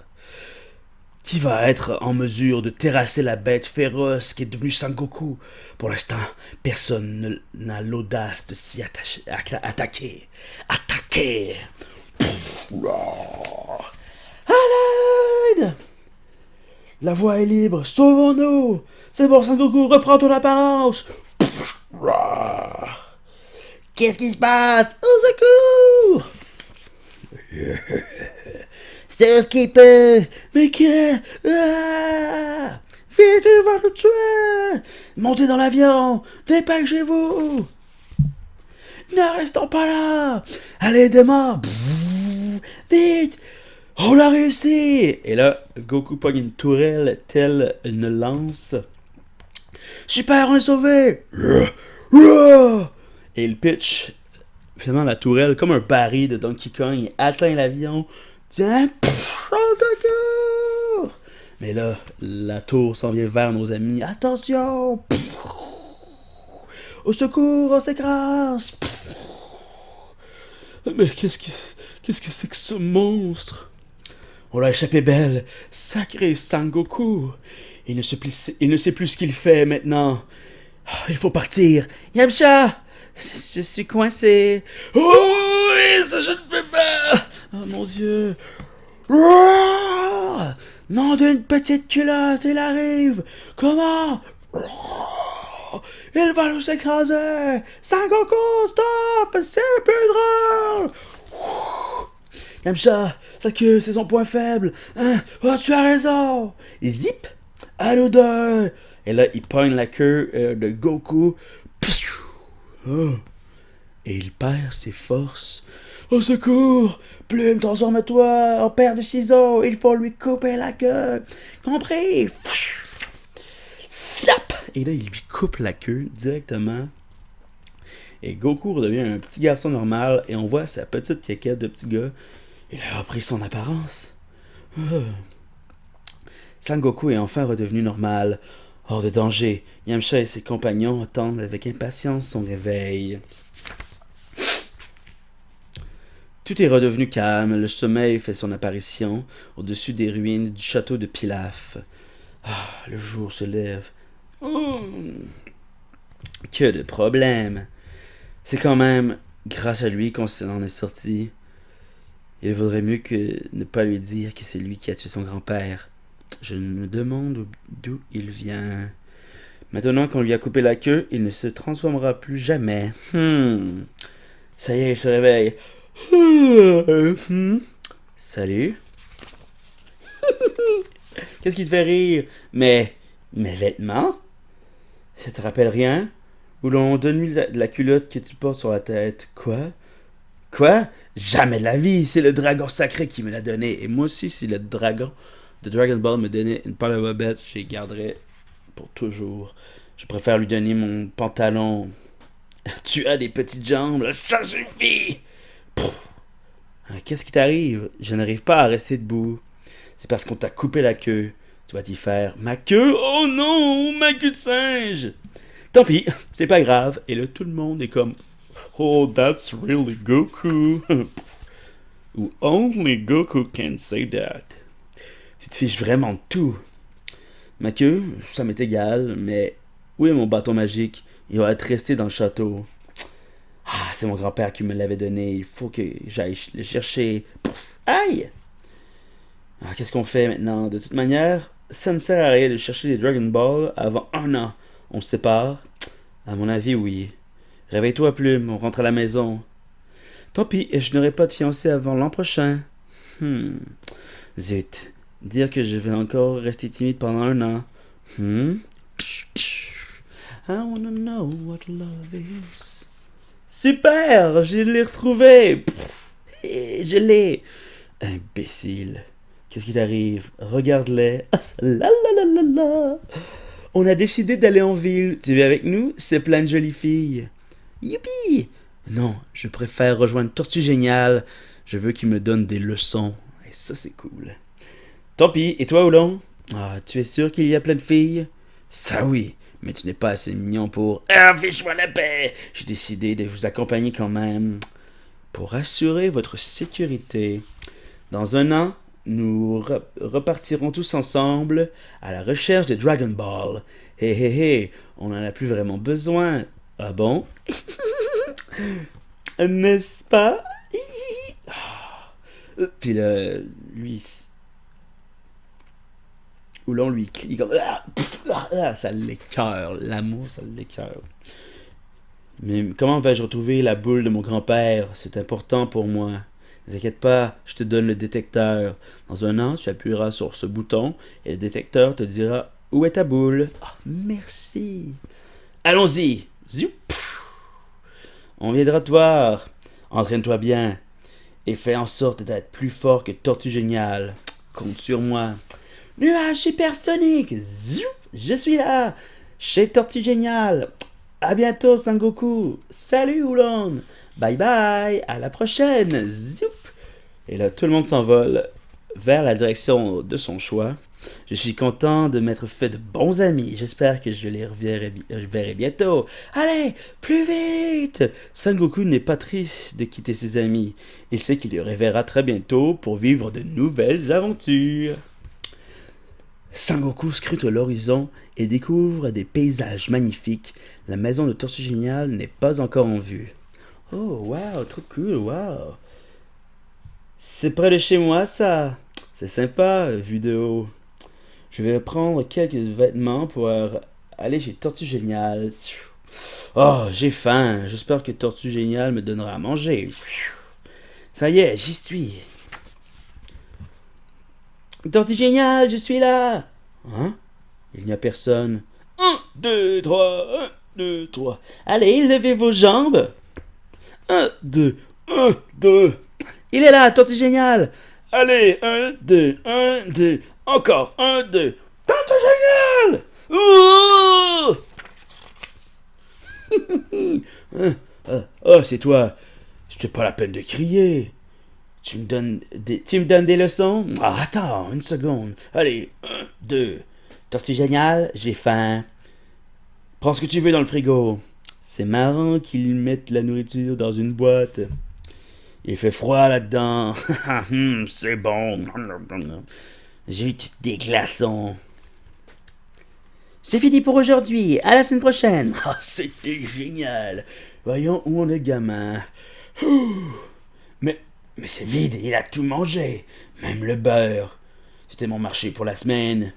[1.28, 5.38] qui va être en mesure de terrasser la bête féroce qui est devenue Sangoku
[5.78, 6.16] Pour l'instant,
[6.64, 9.24] personne n'a l'audace de s'y attaquer.
[9.62, 10.30] Attaquer!
[10.70, 10.76] À
[17.02, 18.82] La voie est libre, sauvons-nous!
[19.12, 21.06] C'est bon, Sangoku, reprends ton apparence!
[23.96, 24.96] Qu'est-ce qui se passe?
[25.04, 26.32] Au secours
[29.20, 30.28] Skipper!
[30.54, 31.16] Mais que...
[31.48, 32.80] Ah!
[33.10, 34.82] Vite, je vais le tuer!
[35.16, 36.22] Montez dans l'avion!
[36.46, 37.66] Dépêchez-vous!
[39.16, 40.44] Ne restons pas là!
[40.80, 41.60] Allez, demain!
[42.92, 43.40] Vite!
[43.98, 45.18] On l'a réussi!
[45.24, 48.76] Et là, Goku pogne une tourelle telle une lance.
[50.06, 51.24] Super, on est sauvé!
[53.36, 54.14] Et il pitch
[54.78, 56.98] finalement la tourelle comme un baril de Donkey Kong.
[57.00, 58.06] Il atteint l'avion.
[58.50, 61.12] Tiens, pff, secours!
[61.60, 64.02] Mais là, la tour s'en vient vers nos amis.
[64.02, 65.04] Attention!
[67.06, 68.72] au secours, on s'écrase!
[70.96, 71.52] Mais qu'est-ce que
[72.02, 73.70] qu'est-ce que c'est que ce monstre?
[74.54, 75.44] On l'a échappé belle.
[75.70, 77.32] Sacré Sangoku.
[77.88, 80.24] Il ne, plus, il ne sait plus ce qu'il fait maintenant.
[80.86, 81.86] Ah, il faut partir.
[82.16, 82.82] Yamcha!
[83.18, 84.64] Je suis coincé.
[84.96, 85.34] Oh,
[85.74, 87.27] oui, ça je ne peux pas.
[87.54, 88.36] Oh mon dieu.
[90.90, 93.24] Non d'une petite culotte, il arrive
[93.56, 94.22] Comment?
[96.16, 98.36] Il va nous écraser Sangoku,
[98.68, 100.92] stop C'est plus drôle
[102.66, 104.74] Yamcha, sa queue, c'est son point faible.
[104.98, 105.22] Hein?
[105.44, 106.54] Oh, tu as raison.
[106.82, 107.28] Et zip,
[107.78, 108.72] à l'odeur.
[109.06, 111.36] Et là, il pogne la queue euh, de Goku.
[112.90, 113.12] Oh.
[114.06, 115.66] Et il perd ses forces.
[116.10, 117.00] Au secours!
[117.28, 119.64] Plume, transforme-toi en paire de ciseaux.
[119.64, 121.22] Il faut lui couper la queue.
[121.64, 122.30] Compris?
[123.90, 124.54] Slap!
[124.74, 126.88] Et là, il lui coupe la queue directement.
[128.24, 130.24] Et Goku redevient un petit garçon normal.
[130.30, 132.12] Et on voit sa petite caquette de petit gars.
[132.72, 134.16] Il a repris son apparence.
[134.80, 135.02] Oh.
[136.62, 138.40] Sangoku est enfin redevenu normal.
[138.88, 143.20] Hors de danger, Yamcha et ses compagnons attendent avec impatience son réveil.
[146.48, 149.26] Tout est redevenu calme, le sommeil fait son apparition
[149.58, 151.78] au-dessus des ruines du château de Pilaf.
[152.46, 153.90] Ah, le jour se lève.
[154.40, 154.80] Oh,
[156.54, 157.68] que de problèmes.
[158.46, 161.32] C'est quand même grâce à lui qu'on s'en est sorti.
[162.42, 165.24] Il vaudrait mieux que ne pas lui dire que c'est lui qui a tué son
[165.24, 165.90] grand-père.
[166.42, 167.46] Je me demande
[167.84, 168.90] d'où il vient.
[169.74, 172.94] Maintenant qu'on lui a coupé la queue, il ne se transformera plus jamais.
[173.12, 173.82] Hmm.
[174.56, 175.56] Ça y est, il se réveille.
[178.18, 178.76] Salut.
[181.42, 182.26] Qu'est-ce qui te fait rire?
[182.54, 182.94] Mais
[183.34, 184.20] mes vêtements?
[185.16, 186.10] Ça te rappelle rien?
[186.64, 189.30] Ou l'on donne de la culotte que tu portes sur la tête.
[189.34, 189.72] Quoi?
[190.52, 190.88] Quoi?
[191.16, 192.06] Jamais de la vie!
[192.06, 193.84] C'est le dragon sacré qui me l'a donné.
[193.84, 195.12] Et moi aussi, si le dragon.
[195.64, 198.16] De Dragon Ball me donnait une paire de bête, je les garderais
[198.76, 199.56] pour toujours.
[199.98, 201.90] Je préfère lui donner mon pantalon.
[202.84, 205.20] Tu as des petites jambes, ça suffit
[207.08, 207.90] Qu'est-ce qui t'arrive?
[208.00, 209.40] Je n'arrive pas à rester debout.
[209.96, 211.32] C'est parce qu'on t'a coupé la queue.
[211.68, 212.36] Tu vas t'y faire.
[212.38, 212.94] Ma queue?
[212.98, 215.14] Oh non Ma queue de singe
[215.72, 217.02] Tant pis, c'est pas grave.
[217.08, 218.14] Et là, tout le monde est comme
[218.78, 220.82] Oh, that's really Goku.
[222.16, 224.44] Ou only Goku can say that.
[225.40, 226.58] Tu te fiches vraiment de tout.
[227.60, 229.56] Ma queue, ça m'est égal, mais
[229.98, 231.04] où est mon bâton magique?
[231.30, 232.66] Il va être resté dans le château.
[233.68, 235.34] Ah, c'est mon grand-père qui me l'avait donné.
[235.34, 237.26] Il faut que j'aille le chercher.
[237.86, 238.30] aïe!
[239.62, 240.68] Ah, qu'est-ce qu'on fait maintenant?
[240.68, 244.34] De toute manière, ça ne sert à rien de chercher les Dragon Ball avant un
[244.36, 244.54] an.
[244.92, 245.64] On se sépare?
[246.26, 247.12] À mon avis, oui.
[247.70, 249.42] Réveille-toi, Plume, on rentre à la maison.
[250.32, 252.62] Tant pis, je n'aurai pas de fiancé avant l'an prochain.
[253.20, 253.58] Hmm.
[254.40, 254.94] Zut.
[255.22, 257.64] Dire que je vais encore rester timide pendant un an.
[258.18, 258.58] Hmm.
[260.50, 262.67] I wanna know what love is.
[263.48, 265.64] Super, je l'ai retrouvé.
[266.44, 267.44] je l'ai.
[268.02, 269.04] Imbécile.
[269.50, 270.30] Qu'est-ce qui t'arrive?
[270.38, 271.24] Regarde-les.
[271.62, 273.00] la la la la
[273.74, 275.18] On a décidé d'aller en ville.
[275.24, 275.94] Tu es avec nous?
[275.98, 277.30] C'est plein de jolies filles.
[277.82, 278.50] Youpi
[278.92, 281.24] Non, je préfère rejoindre Tortue Géniale.
[281.66, 283.14] Je veux qu'il me donne des leçons.
[283.48, 284.36] Et ça, c'est cool.
[285.16, 285.56] Tant pis.
[285.58, 286.20] Et toi, Oulon
[286.54, 288.28] Ah, tu es sûr qu'il y a plein de filles?
[288.68, 291.04] Ça oui mais tu n'es pas assez mignon pour.
[291.10, 294.60] Ah, fiche-moi la paix J'ai décidé de vous accompagner quand même.
[295.34, 297.42] Pour assurer votre sécurité.
[298.12, 299.64] Dans un an, nous
[300.00, 303.62] repartirons tous ensemble à la recherche des Dragon Ball.
[304.00, 306.46] Hé hé hé, on n'en a plus vraiment besoin.
[306.80, 307.26] Ah bon?
[309.40, 310.44] N'est-ce pas?
[312.80, 313.38] Puis là,
[313.76, 314.27] lui,
[316.68, 317.84] où l'on lui crie comme ah,
[318.52, 321.02] ah, ça l'écœure, l'amour, ça l'écœure.
[322.44, 324.88] Mais comment vais-je retrouver la boule de mon grand-père?
[324.94, 326.12] C'est important pour moi.
[326.68, 328.76] Ne t'inquiète pas, je te donne le détecteur.
[329.10, 330.94] Dans un an, tu appuieras sur ce bouton
[331.26, 333.50] et le détecteur te dira où est ta boule?
[333.62, 334.90] Ah, merci.
[335.64, 336.28] Allons-y.
[338.40, 339.50] On viendra te voir.
[339.90, 340.78] Entraîne-toi bien
[341.48, 344.16] et fais en sorte d'être plus fort que Tortue Génial.
[344.52, 345.32] Compte sur moi.
[346.00, 347.34] Nuage supersonique
[348.14, 348.96] Je suis là
[349.40, 350.68] Chez Tortue Génial
[351.22, 353.82] À bientôt, Sangoku Salut, Oulon
[354.16, 356.46] Bye bye À la prochaine Zoup
[357.28, 358.48] Et là, tout le monde s'envole
[358.96, 360.76] vers la direction de son choix.
[361.28, 363.54] Je suis content de m'être fait de bons amis.
[363.56, 366.06] J'espère que je les reverrai, reverrai bientôt.
[366.34, 370.76] Allez, plus vite Sangoku n'est pas triste de quitter ses amis.
[371.12, 374.96] Il sait qu'il les reverra très bientôt pour vivre de nouvelles aventures.
[376.58, 380.56] Sangoku scrute l'horizon et découvre des paysages magnifiques.
[380.88, 383.32] La maison de Tortue Génial n'est pas encore en vue.
[383.94, 385.76] Oh, wow, trop cool, wow.
[387.20, 388.76] C'est près de chez moi, ça.
[389.14, 390.68] C'est sympa, vu de haut.
[391.52, 393.52] Je vais prendre quelques vêtements pour
[394.18, 395.52] aller chez Tortue Génial.
[396.56, 397.68] Oh, j'ai faim.
[397.68, 399.92] J'espère que Tortue Génial me donnera à manger.
[401.14, 402.14] Ça y est, j'y suis.
[404.92, 406.48] Tortue Génial, je suis là.
[406.94, 407.16] Hein?
[407.76, 408.62] Il n'y a personne.
[409.00, 411.40] Un, deux, trois, un, deux, trois.
[411.66, 413.12] Allez, levez vos jambes.
[414.10, 414.78] Un, deux,
[415.10, 415.94] un, deux.
[416.52, 417.72] Il est là, Tortue Génial.
[418.12, 420.22] Allez, un, deux, un, deux.
[420.46, 421.58] Encore, un, deux.
[421.86, 422.14] Tortue
[422.90, 423.02] Génial.
[423.30, 424.56] Oh,
[428.46, 429.16] oh c'est toi.
[429.68, 431.12] C'était pas la peine de crier.
[431.88, 433.86] Tu me donnes des, tu me donnes des leçons?
[434.02, 435.36] Ah, attends, une seconde.
[435.54, 436.82] Allez, un, deux.
[437.30, 438.84] Tortue génial, j'ai faim.
[440.02, 441.18] Prends ce que tu veux dans le frigo.
[441.62, 444.60] C'est marrant qu'ils mettent la nourriture dans une boîte.
[445.64, 446.94] Il fait froid là-dedans.
[447.50, 448.66] Hum, c'est bon.
[450.10, 451.56] J'ai des glaçons.
[453.42, 454.60] C'est fini pour aujourd'hui.
[454.60, 455.54] À la semaine prochaine.
[455.66, 457.24] Oh, c'était génial.
[457.64, 459.02] Voyons où on est gamin.
[461.38, 462.00] Mais c'est vide.
[462.02, 463.06] Il a tout mangé.
[463.42, 464.40] Même le beurre.
[464.88, 466.34] C'était mon marché pour la semaine.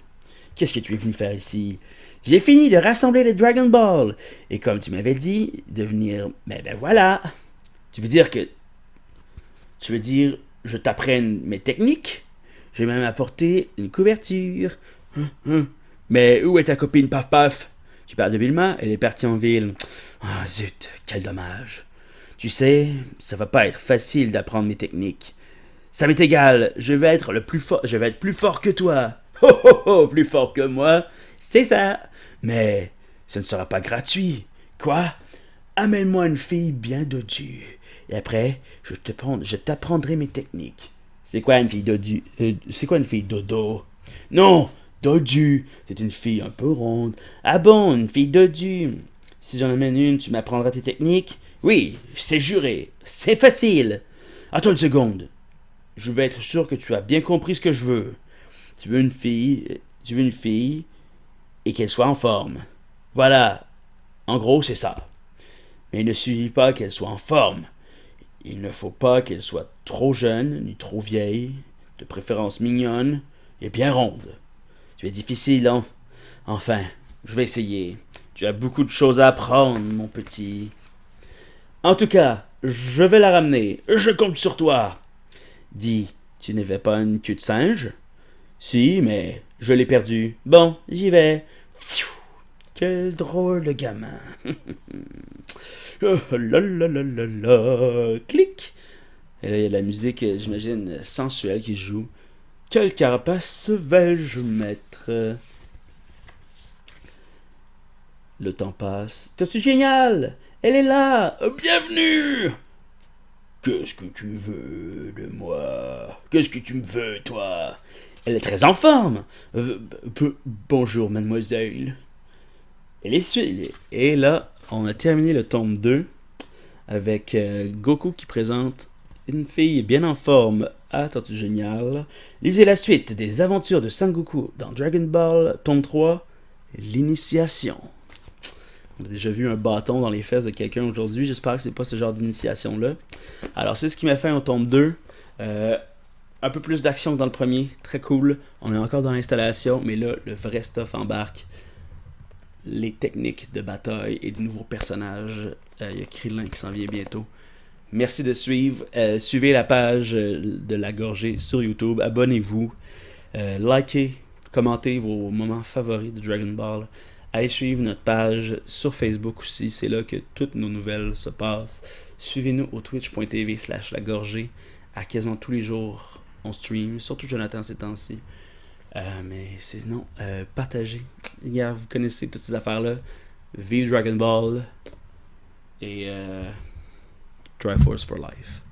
[0.55, 1.79] Qu'est-ce que tu es venu faire ici?
[2.23, 4.17] J'ai fini de rassembler les Dragon Ball.
[4.51, 6.31] Et comme tu m'avais dit, de venir.
[6.47, 7.23] Ben, ben voilà.
[7.93, 8.49] Tu veux dire que.
[9.79, 12.27] Tu veux dire, je t'apprenne mes techniques?
[12.75, 14.73] J'ai même apporté une couverture.
[15.17, 15.69] Hum, hum.
[16.11, 17.71] Mais où est ta copine Paf Paf?
[18.07, 19.75] Tu parles de Vilma Elle est partie en ville.
[20.21, 21.87] Ah zut, quel dommage.
[22.41, 22.89] Tu sais,
[23.19, 25.35] ça va pas être facile d'apprendre mes techniques.
[25.93, 28.71] Ça m'est égal, je vais être le plus fort, je vais être plus fort que
[28.71, 29.19] toi.
[29.43, 31.05] Oh oh oh, plus fort que moi.
[31.39, 32.01] C'est ça.
[32.43, 32.93] Mais
[33.27, 34.47] ce ne sera pas gratuit.
[34.79, 35.15] Quoi?
[35.77, 37.79] Amène-moi une fille bien dodue.
[38.09, 40.93] Et après, je t'apprendrai mes techniques.
[41.25, 43.85] C'est quoi une fille dodue euh, C'est quoi une fille dodo?
[44.31, 44.71] Non,
[45.03, 47.17] Dodu, c'est une fille un peu ronde.
[47.45, 48.97] Ah bon, une fille Dodu.
[49.43, 51.39] Si j'en amène une, tu m'apprendras tes techniques?
[51.63, 52.91] Oui, c'est juré.
[53.05, 54.03] C'est facile.
[54.51, 55.29] Attends une seconde.
[55.97, 58.15] Je veux être sûr que tu as bien compris ce que je veux.
[58.81, 60.85] Tu veux une fille, tu veux une fille
[61.67, 62.65] et qu'elle soit en forme.
[63.15, 63.67] Voilà.
[64.27, 65.09] En gros, c'est ça.
[65.93, 67.65] Mais il ne suffit pas qu'elle soit en forme.
[68.43, 71.53] Il ne faut pas qu'elle soit trop jeune ni trop vieille,
[71.99, 73.21] de préférence mignonne
[73.61, 74.39] et bien ronde.
[74.97, 75.85] Tu es difficile, hein
[76.47, 76.81] Enfin,
[77.25, 77.99] je vais essayer.
[78.35, 80.71] Tu as beaucoup de choses à apprendre, mon petit.
[81.83, 83.81] En tout cas, je vais la ramener.
[83.89, 85.01] Je compte sur toi.
[85.73, 87.93] Dis, tu n'avais pas une queue de singe?
[88.59, 90.37] Si, mais je l'ai perdue.
[90.45, 91.47] Bon, j'y vais.
[92.75, 94.21] Quel drôle de gamin.
[96.03, 98.19] oh, la la la la la.
[98.29, 98.75] Clic.
[99.43, 102.09] Et là, il y a la musique, j'imagine, sensuelle qui joue.
[102.69, 105.11] Quelle carapace vais-je mettre?
[108.39, 109.33] Le temps passe.
[109.37, 110.37] T'es-tu génial?
[110.63, 111.39] Elle est là.
[111.57, 112.53] Bienvenue.
[113.63, 116.21] Qu'est-ce que tu veux de moi?
[116.29, 117.79] Qu'est-ce que tu me veux, toi?
[118.27, 119.25] Elle est très en forme.
[119.57, 119.79] Euh,
[120.69, 121.97] Bonjour, mademoiselle.
[123.03, 123.39] Elle est
[123.91, 126.05] Et là, on a terminé le tome 2
[126.89, 128.91] avec euh, Goku qui présente
[129.29, 130.69] une fille bien en forme.
[130.91, 132.05] À Tortue Génial.
[132.43, 136.27] Lisez la suite des aventures de Sangoku dans Dragon Ball, tome 3,
[136.77, 137.81] l'initiation.
[139.01, 141.27] On a déjà vu un bâton dans les fesses de quelqu'un aujourd'hui.
[141.27, 142.95] J'espère que c'est pas ce genre d'initiation-là.
[143.57, 144.95] Alors, c'est ce qui m'a fait un tome 2.
[145.41, 145.79] Euh,
[146.43, 147.69] un peu plus d'action que dans le premier.
[147.83, 148.39] Très cool.
[148.61, 151.47] On est encore dans l'installation, mais là, le vrai stuff embarque.
[152.67, 155.51] Les techniques de bataille et de nouveaux personnages.
[155.81, 157.25] Euh, il y a Krillin qui s'en vient bientôt.
[157.93, 158.85] Merci de suivre.
[158.97, 162.01] Euh, suivez la page euh, de La Gorgée sur YouTube.
[162.01, 162.73] Abonnez-vous.
[163.35, 164.15] Likez,
[164.51, 166.87] commentez vos moments favoris de Dragon Ball.
[167.33, 169.71] Allez suivre notre page sur Facebook aussi.
[169.71, 171.83] C'est là que toutes nos nouvelles se passent.
[172.19, 174.51] Suivez-nous au twitch.tv slash La Gorgée.
[174.95, 176.99] À quasiment tous les jours, on stream.
[176.99, 178.19] Surtout Jonathan ces temps-ci.
[179.25, 180.05] mais sinon,
[180.55, 181.03] partagez.
[181.43, 182.97] vous connaissez toutes ces affaires-là.
[183.57, 184.65] Vive Dragon Ball.
[185.81, 186.11] Et...
[187.61, 188.63] Triforce for life.